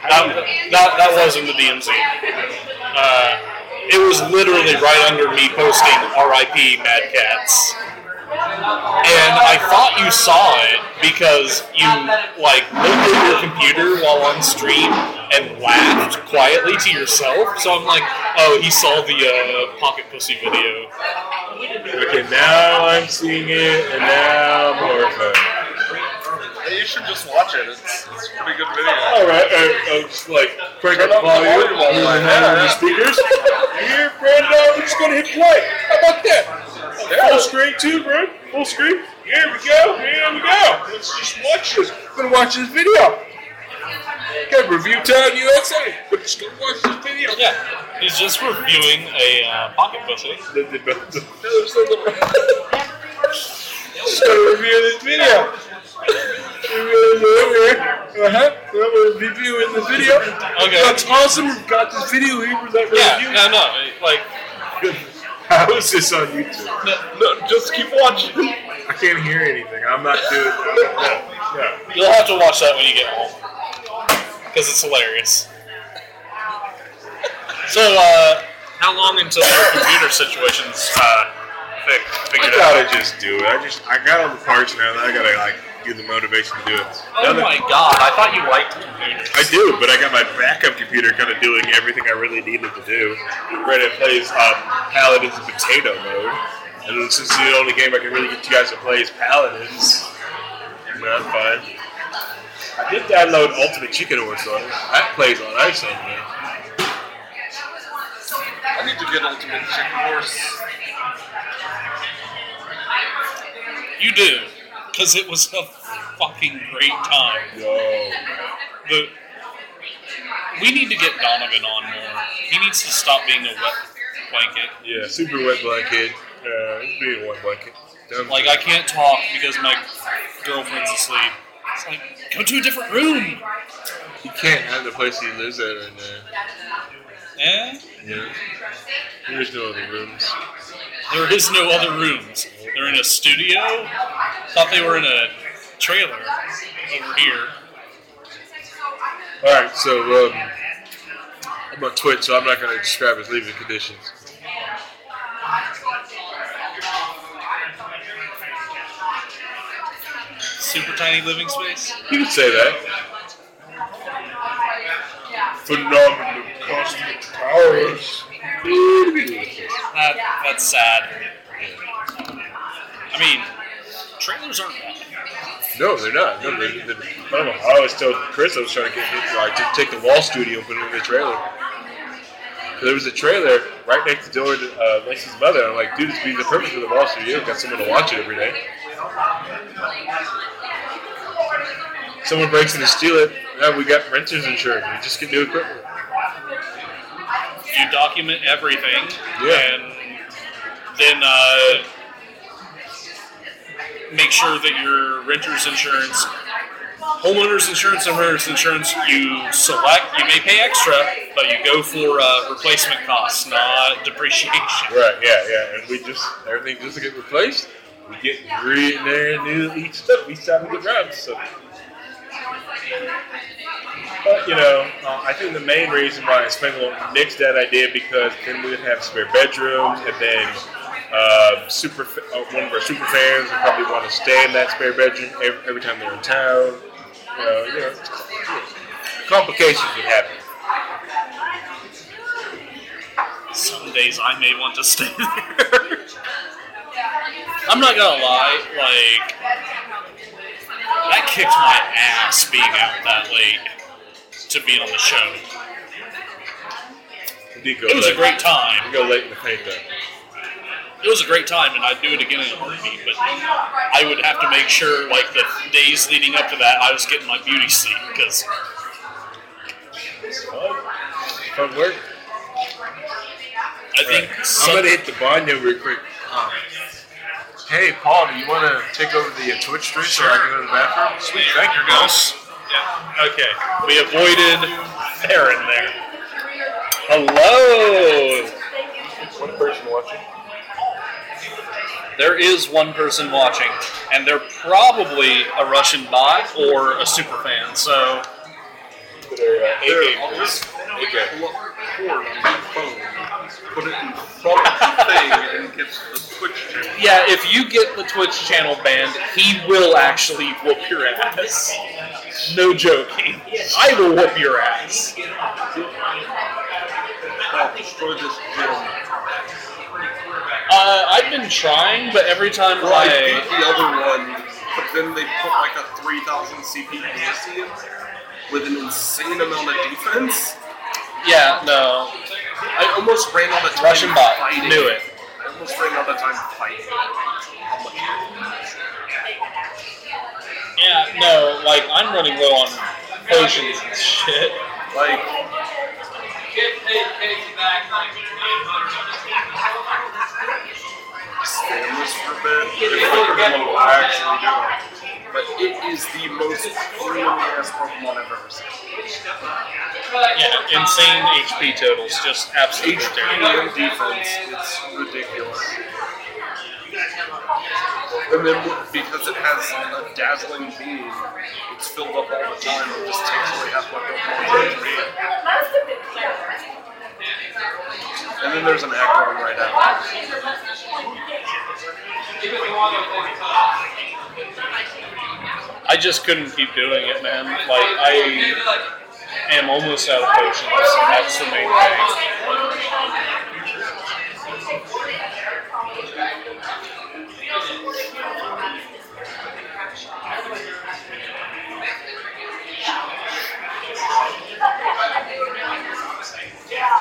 That, 0.08 0.34
that, 0.70 0.94
that 0.98 1.10
wasn't 1.16 1.46
the 1.46 1.52
DMZ. 1.52 1.88
Uh, 2.94 3.38
it 3.90 3.98
was 3.98 4.20
literally 4.30 4.74
right 4.76 5.02
under 5.10 5.30
me 5.34 5.48
posting 5.50 5.98
RIP 6.14 6.78
Mad 6.82 7.10
Catz. 7.12 7.74
And 8.32 9.34
I 9.36 9.58
thought 9.68 10.00
you 10.00 10.10
saw 10.10 10.56
it 10.72 10.80
because 11.02 11.62
you 11.74 11.88
like 12.40 12.64
looked 12.72 13.04
at 13.12 13.22
your 13.28 13.40
computer 13.44 14.02
while 14.02 14.22
on 14.22 14.42
stream 14.42 14.92
and 15.32 15.60
laughed 15.60 16.24
quietly 16.28 16.76
to 16.78 16.90
yourself. 16.90 17.58
So 17.58 17.76
I'm 17.76 17.84
like, 17.84 18.02
oh, 18.38 18.60
he 18.62 18.70
saw 18.70 19.02
the 19.02 19.12
uh, 19.12 19.78
Pocket 19.80 20.06
Pussy 20.10 20.34
video. 20.34 20.88
Okay, 22.08 22.28
now 22.30 22.86
I'm 22.86 23.08
seeing 23.08 23.48
it, 23.48 23.92
and 23.92 24.00
now 24.00 24.72
I'm 24.72 24.78
horrified. 24.78 25.51
Hey, 26.72 26.78
you 26.80 26.86
should 26.86 27.04
just 27.04 27.28
watch 27.28 27.52
it. 27.52 27.68
It's, 27.68 27.84
it's 27.84 28.08
a 28.08 28.32
pretty 28.40 28.56
good 28.56 28.72
video. 28.72 28.96
All 29.12 29.28
right, 29.28 29.44
uh, 29.44 29.92
I'll 29.92 30.08
just 30.08 30.24
like 30.32 30.56
crank 30.80 31.04
up 31.04 31.12
up 31.12 31.20
the 31.20 31.28
the 31.28 31.44
volume, 31.44 31.52
volume 31.52 31.76
all 31.76 31.92
the 31.92 32.00
move 32.00 32.08
way 32.08 32.16
it 32.16 32.24
down 32.24 32.48
on 32.48 32.56
down. 32.56 32.64
the 32.64 32.72
speakers. 32.72 33.16
Here, 33.76 34.08
Brandon, 34.16 34.56
we're 34.72 34.80
just 34.80 34.96
gonna 34.96 35.20
hit 35.20 35.28
play. 35.36 35.60
How 35.92 36.00
about 36.00 36.24
that? 36.24 36.48
Full 37.28 37.44
screen 37.44 37.76
too, 37.76 38.00
bro. 38.00 38.24
Full 38.56 38.64
screen. 38.64 39.04
Here 39.20 39.52
we 39.52 39.60
go. 39.60 40.00
Here 40.00 40.32
we 40.32 40.40
go. 40.40 40.64
Let's 40.88 41.12
just 41.20 41.44
watch 41.44 41.76
this. 41.76 41.92
We're 41.92 42.24
gonna 42.24 42.32
watch 42.32 42.56
this 42.56 42.72
video. 42.72 43.20
Okay, 44.48 44.64
review 44.64 44.96
time 45.04 45.36
USA. 45.36 45.92
We're 46.08 46.24
just 46.24 46.40
gonna 46.40 46.56
watch 46.56 46.80
this 46.80 47.04
video. 47.04 47.36
Yeah, 47.36 47.52
he's 48.00 48.16
just 48.16 48.40
reviewing 48.40 49.12
a 49.12 49.44
uh, 49.44 49.76
Pocket 49.76 50.08
Pussy. 50.08 50.40
The, 50.56 50.64
the, 50.72 50.80
the, 50.88 50.96
the, 51.12 51.20
just 53.92 54.24
gonna 54.24 54.56
review 54.56 54.76
this 54.88 55.04
video. 55.04 56.48
Uh-huh. 58.22 58.50
We're 58.72 59.18
reviewing 59.18 59.72
the 59.74 59.84
video. 59.88 60.16
Okay. 60.64 60.82
That's 60.82 61.04
awesome. 61.06 61.46
We've 61.46 61.66
got 61.66 61.90
this 61.92 62.10
video 62.10 62.40
here. 62.40 62.54
We're 62.62 62.70
like 62.70 62.88
Yeah, 62.92 63.16
reviewing. 63.16 63.34
no, 63.34 63.48
no, 63.50 63.88
like 64.02 64.20
How 65.48 65.70
is 65.76 65.90
this 65.90 66.12
on 66.12 66.26
YouTube? 66.28 67.20
No, 67.20 67.46
just 67.48 67.74
keep 67.74 67.88
watching. 67.92 68.32
I 68.38 68.94
can't 68.98 69.22
hear 69.22 69.40
anything. 69.42 69.84
I'm 69.88 70.02
not 70.02 70.18
doing 70.30 70.44
that. 70.44 71.52
Yeah. 71.56 71.94
You'll 71.94 72.12
have 72.12 72.26
to 72.28 72.36
watch 72.38 72.60
that 72.60 72.74
when 72.76 72.86
you 72.86 72.94
get 72.94 73.06
home. 73.12 73.32
Because 74.48 74.68
it's 74.68 74.82
hilarious. 74.82 75.48
So, 77.68 77.80
uh, 77.80 78.42
how 78.78 78.96
long 78.96 79.18
until 79.20 79.44
your 79.46 79.70
computer 79.72 80.10
situation's 80.10 80.90
uh, 80.96 81.24
fi- 81.86 82.00
I 82.00 82.28
figured 82.30 82.52
gotta 82.56 82.84
out? 82.86 82.92
just 82.92 83.18
do 83.18 83.36
it. 83.36 83.44
I 83.44 83.62
just 83.62 83.86
I 83.88 84.02
got 84.04 84.20
all 84.20 84.28
the 84.34 84.44
parts 84.44 84.76
now. 84.76 84.92
Now 84.94 85.04
I 85.04 85.12
gotta 85.12 85.36
like 85.38 85.56
get 85.84 85.96
the 85.96 86.06
motivation 86.06 86.56
to 86.58 86.64
do 86.64 86.74
it. 86.74 86.86
Oh 87.18 87.22
Now 87.22 87.32
that- 87.34 87.42
my 87.42 87.58
god, 87.68 87.96
I 87.98 88.10
thought 88.16 88.32
you 88.34 88.42
liked 88.50 88.74
computers. 88.78 89.28
I 89.34 89.42
do, 89.50 89.76
but 89.80 89.90
I 89.90 89.98
got 90.00 90.12
my 90.12 90.22
backup 90.38 90.76
computer 90.76 91.10
kind 91.12 91.30
of 91.30 91.40
doing 91.42 91.62
everything 91.74 92.04
I 92.06 92.12
really 92.16 92.40
needed 92.40 92.70
to 92.74 92.82
do. 92.86 93.16
Right, 93.66 93.80
it 93.80 93.92
plays 93.98 94.30
um, 94.30 94.56
Paladins 94.94 95.34
in 95.38 95.44
potato 95.44 95.94
mode, 96.02 96.32
and 96.88 97.10
since 97.12 97.28
the 97.30 97.54
only 97.58 97.72
game 97.74 97.94
I 97.94 97.98
can 97.98 98.12
really 98.12 98.28
get 98.28 98.44
you 98.46 98.52
guys 98.52 98.70
to 98.70 98.76
play 98.78 99.02
is 99.02 99.10
Paladins, 99.10 100.04
no, 101.00 101.08
I'm 101.18 101.24
fine. 101.30 101.76
I 102.78 102.88
did 102.90 103.02
download 103.10 103.52
Ultimate 103.58 103.92
Chicken 103.92 104.18
Horse 104.22 104.46
on 104.46 104.62
it. 104.62 104.68
That 104.92 105.12
plays 105.14 105.40
on 105.40 105.52
ice 105.60 105.82
on 105.84 105.90
there. 105.90 106.24
I 108.64 108.86
need 108.86 108.98
to 108.98 109.06
get 109.12 109.22
Ultimate 109.22 109.62
Chicken 109.68 109.98
Horse. 110.08 110.38
You 114.00 114.12
do. 114.12 114.38
Because 114.92 115.16
it 115.16 115.28
was 115.28 115.52
a 115.54 115.64
fucking 116.18 116.60
great 116.70 116.90
time. 116.90 117.40
Yo. 117.56 118.10
The, 118.88 119.08
we 120.60 120.70
need 120.70 120.90
to 120.90 120.96
get 120.96 121.12
Donovan 121.20 121.64
on 121.64 121.82
more. 121.84 122.22
He 122.50 122.58
needs 122.58 122.82
to 122.82 122.88
stop 122.88 123.22
being 123.26 123.40
a 123.40 123.54
wet 123.54 123.74
blanket. 124.30 124.70
Yeah, 124.84 125.06
super 125.06 125.38
wet 125.38 125.62
blanket. 125.62 126.12
Uh, 126.42 126.80
being 127.00 127.24
a 127.24 127.28
wet 127.28 127.42
blanket. 127.42 127.72
Like, 128.28 128.46
I 128.46 128.56
can't 128.56 128.86
talk 128.86 129.18
because 129.32 129.56
my 129.62 129.74
girlfriend's 130.44 130.90
asleep. 130.90 131.32
It's 131.74 131.86
like, 131.86 132.00
go 132.36 132.42
to 132.42 132.58
a 132.58 132.60
different 132.60 132.92
room. 132.92 133.40
He 134.22 134.28
can't 134.28 134.60
have 134.64 134.84
the 134.84 134.90
place 134.90 135.18
he 135.18 135.32
lives 135.32 135.58
at 135.58 135.64
right 135.64 135.92
now. 135.96 137.01
Eh? 137.38 137.78
Yeah. 138.06 138.28
There's 139.28 139.54
no 139.54 139.70
other 139.70 139.86
rooms. 139.90 140.30
There 141.12 141.32
is 141.32 141.50
no 141.50 141.70
other 141.70 141.92
rooms. 141.98 142.46
They're 142.74 142.88
in 142.88 142.96
a 142.96 143.04
studio. 143.04 143.60
Thought 144.48 144.68
they 144.70 144.82
were 144.82 144.96
in 144.96 145.04
a 145.04 145.28
trailer 145.78 146.14
over 146.14 147.14
here. 147.18 147.48
All 149.44 149.52
right, 149.52 149.74
so 149.74 150.26
um, 150.26 150.32
I'm 151.72 151.84
on 151.84 151.94
Twitch, 151.96 152.22
so 152.24 152.36
I'm 152.36 152.44
not 152.44 152.60
going 152.60 152.76
to 152.76 152.82
describe 152.82 153.18
his 153.18 153.28
leaving 153.28 153.54
conditions. 153.54 153.98
Super 160.38 160.96
tiny 160.96 161.26
living 161.26 161.48
space. 161.48 161.92
You 162.10 162.18
could 162.18 162.28
say 162.28 162.50
that. 162.50 163.02
Phenomenal 165.64 166.31
cosmic 166.72 167.22
powers. 167.32 168.24
That, 169.94 170.16
that's 170.44 170.64
sad. 170.64 171.10
I 173.14 173.18
mean, 173.18 173.44
trailers 174.18 174.60
aren't 174.60 174.74
bad. 174.78 174.96
No, 175.80 175.96
they're 175.96 176.12
not. 176.12 176.42
No, 176.42 176.58
they're, 176.58 176.86
they're, 176.86 176.96
I 176.96 177.30
don't 177.30 177.46
know. 177.46 177.52
I 177.52 177.74
always 177.76 177.94
told 177.94 178.14
Chris 178.32 178.56
I 178.56 178.60
was 178.60 178.70
trying 178.70 178.90
to 178.90 178.94
get 178.94 179.08
him 179.08 179.36
like 179.36 179.56
to 179.56 179.64
take 179.74 179.90
the 179.90 180.00
wall 180.06 180.20
studio 180.22 180.58
and 180.58 180.66
put 180.66 180.76
it 180.76 180.86
in 180.86 180.92
the 180.92 180.98
trailer. 180.98 181.38
There 182.82 182.94
was 182.94 183.06
a 183.06 183.12
trailer 183.12 183.60
right 183.86 184.02
next 184.06 184.32
door 184.32 184.56
to 184.56 184.72
uh, 184.80 185.04
Lacey's 185.08 185.38
mother. 185.40 185.64
I'm 185.64 185.76
like, 185.76 185.96
dude, 185.96 186.10
this 186.10 186.18
would 186.24 186.32
be 186.32 186.36
the 186.36 186.44
perfect 186.44 186.72
for 186.72 186.80
the 186.80 186.88
wall 186.88 187.06
studio. 187.06 187.44
Got 187.46 187.58
someone 187.58 187.80
to 187.80 187.88
watch 187.88 188.12
it 188.12 188.18
every 188.18 188.36
day. 188.36 188.52
Someone 192.24 192.50
breaks 192.50 192.74
in 192.74 192.80
to 192.80 192.86
steal 192.86 193.16
it. 193.16 193.32
Yeah, 193.60 193.76
we 193.76 193.84
got 193.84 194.10
renters 194.10 194.44
insurance. 194.46 194.84
We 194.86 194.96
just 195.02 195.20
get 195.20 195.30
new 195.30 195.42
equipment. 195.42 195.80
You 197.78 197.90
document 197.90 198.42
everything, 198.44 199.08
Yeah. 199.42 199.74
and 199.74 199.92
then 200.98 201.22
uh, 201.24 201.82
make 204.12 204.30
sure 204.30 204.58
that 204.58 204.80
your 204.82 205.22
renter's 205.24 205.66
insurance, 205.66 206.24
homeowner's 207.00 207.68
insurance, 207.68 208.06
and 208.06 208.18
renter's 208.18 208.46
insurance 208.48 208.94
you 209.08 209.50
select. 209.52 210.04
You 210.18 210.24
may 210.26 210.40
pay 210.40 210.60
extra, 210.60 210.94
but 211.34 211.50
you 211.50 211.64
go 211.64 211.82
for 211.82 212.20
uh, 212.20 212.50
replacement 212.50 213.04
costs, 213.06 213.46
not 213.48 214.04
depreciation. 214.04 214.58
Right, 214.92 215.14
yeah, 215.22 215.42
yeah. 215.48 215.78
And 215.80 215.88
we 215.88 216.02
just, 216.02 216.24
everything 216.46 216.82
just 216.82 217.00
get 217.00 217.16
replaced. 217.16 217.68
We 218.10 218.16
get 218.22 218.38
brand 218.62 219.44
new 219.44 219.72
each 219.74 219.94
stuff 219.94 220.28
each 220.28 220.44
time 220.44 220.68
we 220.68 220.76
get 220.76 220.86
around. 220.86 221.12
So. 221.14 221.38
But, 224.24 224.46
you 224.48 224.54
know, 224.54 224.88
uh, 225.04 225.22
I 225.24 225.32
think 225.32 225.52
the 225.52 225.60
main 225.60 225.90
reason 225.90 226.24
why 226.24 226.46
I 226.46 226.46
on 226.46 227.14
Nick's 227.14 227.36
that 227.36 227.56
idea 227.56 227.88
because 227.92 228.32
then 228.46 228.62
we 228.62 228.70
would 228.70 228.80
have 228.80 229.02
spare 229.02 229.26
bedrooms 229.32 230.00
and 230.00 230.14
then 230.20 230.48
uh, 231.12 231.68
super 231.68 232.02
uh, 232.02 232.44
one 232.52 232.64
of 232.64 232.72
our 232.72 232.80
super 232.80 233.04
fans 233.06 233.50
would 233.50 233.60
probably 233.60 233.84
want 233.84 234.04
to 234.04 234.10
stay 234.10 234.44
in 234.44 234.52
that 234.52 234.70
spare 234.70 234.92
bedroom 234.92 235.30
every, 235.42 235.68
every 235.68 235.80
time 235.80 235.98
they're 235.98 236.14
in 236.14 236.22
town. 236.22 236.78
You 237.38 237.44
know, 237.44 237.64
you 237.64 237.80
know, 237.80 237.94
complications 239.28 239.90
would 239.96 240.04
happen. 240.04 240.36
Some 243.52 243.92
days 243.92 244.18
I 244.22 244.38
may 244.38 244.54
want 244.58 244.74
to 244.76 244.84
stay 244.84 245.10
there. 245.18 245.98
I'm 247.68 247.80
not 247.80 247.96
gonna 247.96 248.22
lie, 248.22 248.60
like 248.76 249.34
that 251.12 251.28
kicked 251.28 251.52
my 251.52 251.76
ass 251.92 252.48
being 252.50 252.64
out 252.64 252.96
that 253.04 253.28
late 253.32 253.60
to 254.48 254.62
be 254.64 254.80
on 254.80 254.88
the 254.88 254.98
show. 254.98 255.20
We 257.56 257.62
did 257.62 257.80
go 257.80 257.88
It 257.88 257.96
was 257.96 258.06
a 258.06 258.14
great 258.14 258.38
time. 258.38 258.80
We 258.86 258.92
go 258.92 259.04
late 259.04 259.24
in 259.24 259.30
the 259.30 259.36
paint 259.36 259.60
though. 259.64 259.76
It 261.04 261.08
was 261.08 261.20
a 261.20 261.26
great 261.26 261.48
time, 261.48 261.74
and 261.74 261.84
I'd 261.84 262.00
do 262.00 262.08
it 262.14 262.22
again 262.22 262.40
in 262.40 262.46
a 262.46 262.56
heartbeat. 262.56 263.00
But 263.04 263.14
I 263.18 264.06
would 264.06 264.24
have 264.24 264.40
to 264.40 264.48
make 264.50 264.68
sure, 264.68 265.10
like 265.10 265.26
the 265.34 265.42
days 265.72 266.08
leading 266.08 266.36
up 266.36 266.48
to 266.50 266.56
that, 266.56 266.80
I 266.80 266.92
was 266.92 267.04
getting 267.06 267.26
my 267.26 267.42
beauty 267.44 267.68
sleep 267.68 267.96
because. 268.08 268.44
Fun 271.56 271.76
work. 271.76 271.94
I 273.98 274.04
think 274.04 274.30
I'm 274.62 274.76
gonna 274.76 274.88
hit 274.88 275.04
the 275.04 275.12
bar 275.18 275.40
now 275.44 275.60
real 275.60 275.78
quick. 275.80 275.98
Um, 276.32 276.50
hey, 277.72 277.92
Paul, 278.02 278.28
do 278.28 278.36
you 278.36 278.46
want 278.46 278.68
to 278.68 278.84
take 278.92 279.14
over 279.14 279.28
the 279.40 279.56
uh, 279.56 279.60
Twitch 279.60 279.88
stream 279.88 280.04
so 280.04 280.24
I 280.24 280.36
can 280.36 280.50
go 280.50 280.60
to 280.60 280.66
the 280.66 280.72
bathroom? 280.72 281.16
Sweet, 281.20 281.48
thank 281.56 281.72
you, 281.72 281.80
guys. 281.88 282.36
Yeah. 282.68 283.32
Okay. 283.32 283.48
We 283.88 283.96
avoided 283.98 284.60
Aaron 285.32 285.64
there. 285.64 285.88
Hello. 287.08 288.44
One 289.40 289.56
person 289.56 289.86
watching. 289.90 290.20
There 292.18 292.38
is 292.38 292.68
one 292.68 292.92
person 292.92 293.32
watching, 293.32 293.72
and 294.12 294.26
they're 294.26 294.44
probably 294.60 295.42
a 295.58 295.64
Russian 295.64 296.04
bot 296.10 296.54
or 296.56 297.00
a 297.00 297.06
super 297.06 297.42
fan. 297.42 297.74
So 297.74 298.22
They're 299.34 299.64
uh, 299.64 299.82
A-game, 299.82 300.18
please. 300.36 300.62
A-game. 300.92 301.40
pull 301.40 301.48
up 301.48 301.72
record 301.72 302.10
on 302.12 302.24
my 302.42 302.60
phone, 302.74 302.94
put 303.74 303.84
it 303.84 303.96
in 303.96 304.12
front 304.12 304.60
of 304.60 304.74
the 304.80 305.04
thing, 305.08 305.32
and 305.32 305.76
get 305.76 305.88
the 305.88 306.20
Twitch 306.38 306.51
channel. 306.51 306.51
Yeah, 307.00 307.24
if 307.28 307.52
you 307.52 307.68
get 307.68 307.96
the 307.96 308.04
Twitch 308.04 308.46
channel 308.46 308.76
banned, 308.82 309.14
he 309.34 309.60
will 309.66 309.96
actually 309.96 310.52
whoop 310.64 310.78
your 310.90 311.06
ass. 311.06 311.72
No 312.56 312.72
joking. 312.74 313.40
I 313.78 313.94
will 313.98 314.14
whoop 314.14 314.38
your 314.38 314.60
ass. 314.60 315.14
I'll 317.52 317.76
destroy 317.76 318.14
this 318.14 318.36
gym. 318.56 318.70
Uh, 320.74 321.04
I've 321.10 321.30
been 321.30 321.48
trying, 321.50 322.12
but 322.12 322.24
every 322.26 322.50
time 322.50 322.80
Well, 322.82 322.94
I 322.94 323.04
I 323.04 323.08
beat 323.28 323.50
the 323.50 323.66
other 323.66 323.88
one, 324.00 324.42
but 324.76 324.86
then 324.94 325.14
they 325.14 325.24
put 325.42 325.52
like 325.60 325.76
a 325.76 325.84
3000 326.00 326.56
CP 326.64 326.92
with 328.52 328.66
an 328.66 328.76
insane 328.78 329.40
amount 329.40 329.68
of 329.68 329.74
defense. 329.90 330.56
yeah 331.26 331.60
no 331.64 332.08
I 332.62 332.94
almost 332.98 333.32
ran 333.34 333.50
of 333.52 333.70
time 333.74 333.84
Russian 333.84 334.14
bot 334.14 334.36
fighting. 334.38 334.68
knew 334.68 334.88
it. 334.88 335.02
I 335.62 335.64
almost 335.64 335.78
ran 335.78 335.94
out 335.94 336.10
of 336.10 336.18
time 336.18 336.34
fighting. 336.58 336.82
How 336.90 337.78
much? 337.86 337.94
Yeah, 340.74 341.06
no, 341.22 341.62
like 341.62 341.86
I'm 341.86 342.10
running 342.10 342.34
low 342.34 342.66
on 342.66 342.68
potions 343.30 343.78
and 343.78 343.94
shit. 343.94 344.50
Like, 344.98 345.22
Kid 346.50 346.82
paid 346.82 347.06
Casey 347.14 347.54
back 347.54 347.86
like 347.94 348.10
spam 351.46 351.94
this 351.94 352.10
for 352.26 352.34
a 352.34 352.42
bit. 352.42 352.66
If 352.82 353.06
I 353.06 353.22
could 353.30 353.38
what 353.62 353.86
I 353.86 354.02
actually 354.02 354.42
do 354.42 354.50
it. 354.50 355.01
But 355.32 355.44
it 355.64 355.80
is 355.88 356.04
the 356.12 356.28
most 356.28 356.62
the 356.62 356.68
ass 356.68 357.70
Pokemon 357.72 358.20
I've 358.20 358.28
ever 358.28 358.50
seen. 358.52 358.68
Yeah, 360.12 360.60
insane 360.76 361.24
HP 361.40 361.72
totals, 361.80 362.12
just 362.22 362.52
absolutely 362.54 363.00
HP 363.00 363.16
terrible. 363.16 363.64
and 363.64 363.72
defense, 363.72 364.28
it's 364.52 364.76
ridiculous. 364.92 365.56
And 368.32 368.44
then 368.44 368.60
because 368.92 369.24
it 369.24 369.36
has 369.40 369.72
a 369.72 370.12
dazzling 370.14 370.68
gleam, 370.76 371.08
it's 371.72 371.88
filled 371.88 372.12
up 372.12 372.28
all 372.28 372.52
the 372.52 372.60
time 372.60 372.92
and 372.92 373.06
just 373.08 373.24
takes 373.24 373.48
away 373.56 373.72
half 373.72 373.88
my 373.88 374.04
Pokemon's 374.04 374.52
HP. 374.68 374.84
And 378.44 378.52
then 378.52 378.64
there's 378.66 378.82
an 378.82 378.92
Aggron 378.92 379.40
right 379.40 379.56
after. 379.56 380.42
I 385.92 385.96
just 385.98 386.24
couldn't 386.24 386.50
keep 386.56 386.74
doing 386.74 387.04
it, 387.06 387.22
man. 387.22 387.44
Like 387.44 387.68
I 387.68 388.54
am 389.50 389.68
almost 389.68 390.08
out 390.08 390.22
of 390.22 390.28
potions. 390.32 390.70
That's 390.72 391.38
the 391.38 391.44
main 391.52 391.68
thing. 391.68 392.32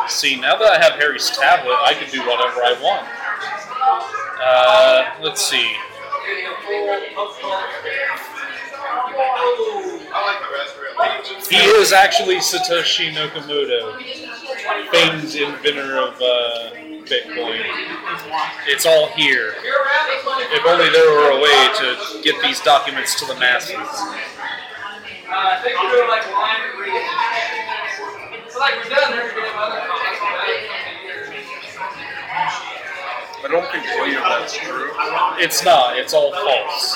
See, 0.10 0.36
now 0.36 0.58
that 0.58 0.68
I 0.68 0.84
have 0.84 1.00
Harry's 1.00 1.30
tablet, 1.30 1.78
I 1.86 1.94
can 1.94 2.12
do 2.12 2.20
whatever 2.28 2.60
I 2.60 2.74
want. 2.84 3.08
Uh, 4.44 5.16
let's 5.24 5.46
see. 5.48 5.78
He 11.50 11.58
is 11.58 11.92
actually 11.92 12.38
Satoshi 12.38 13.12
Nakamoto, 13.12 13.98
famed 14.92 15.36
inventor 15.36 15.98
of 15.98 16.16
uh, 16.22 16.72
Bitcoin. 17.06 17.62
It's 18.68 18.86
all 18.86 19.08
here. 19.10 19.54
If 20.54 20.66
only 20.66 20.90
there 20.90 21.12
were 21.12 21.32
a 21.32 21.42
way 21.42 21.70
to 21.80 22.22
get 22.24 22.42
these 22.42 22.60
documents 22.62 23.20
to 23.20 23.26
the 23.26 23.36
masses. 23.36 23.76
I 25.34 25.60
think 25.64 25.82
we're 25.82 25.92
doing 25.92 26.10
like 26.10 26.28
line 26.32 26.60
reading. 26.80 27.08
It's 28.46 28.58
like 28.58 28.76
we're 28.84 28.90
done 28.90 29.14
every 29.14 29.42
day 29.42 29.52
I 33.44 33.48
don't 33.50 33.70
think 33.72 33.86
any 33.86 34.16
of 34.16 34.24
that's 34.24 34.56
true. 34.56 34.92
It's 35.38 35.64
not. 35.66 35.98
It's 35.98 36.14
all 36.14 36.32
false. 36.32 36.96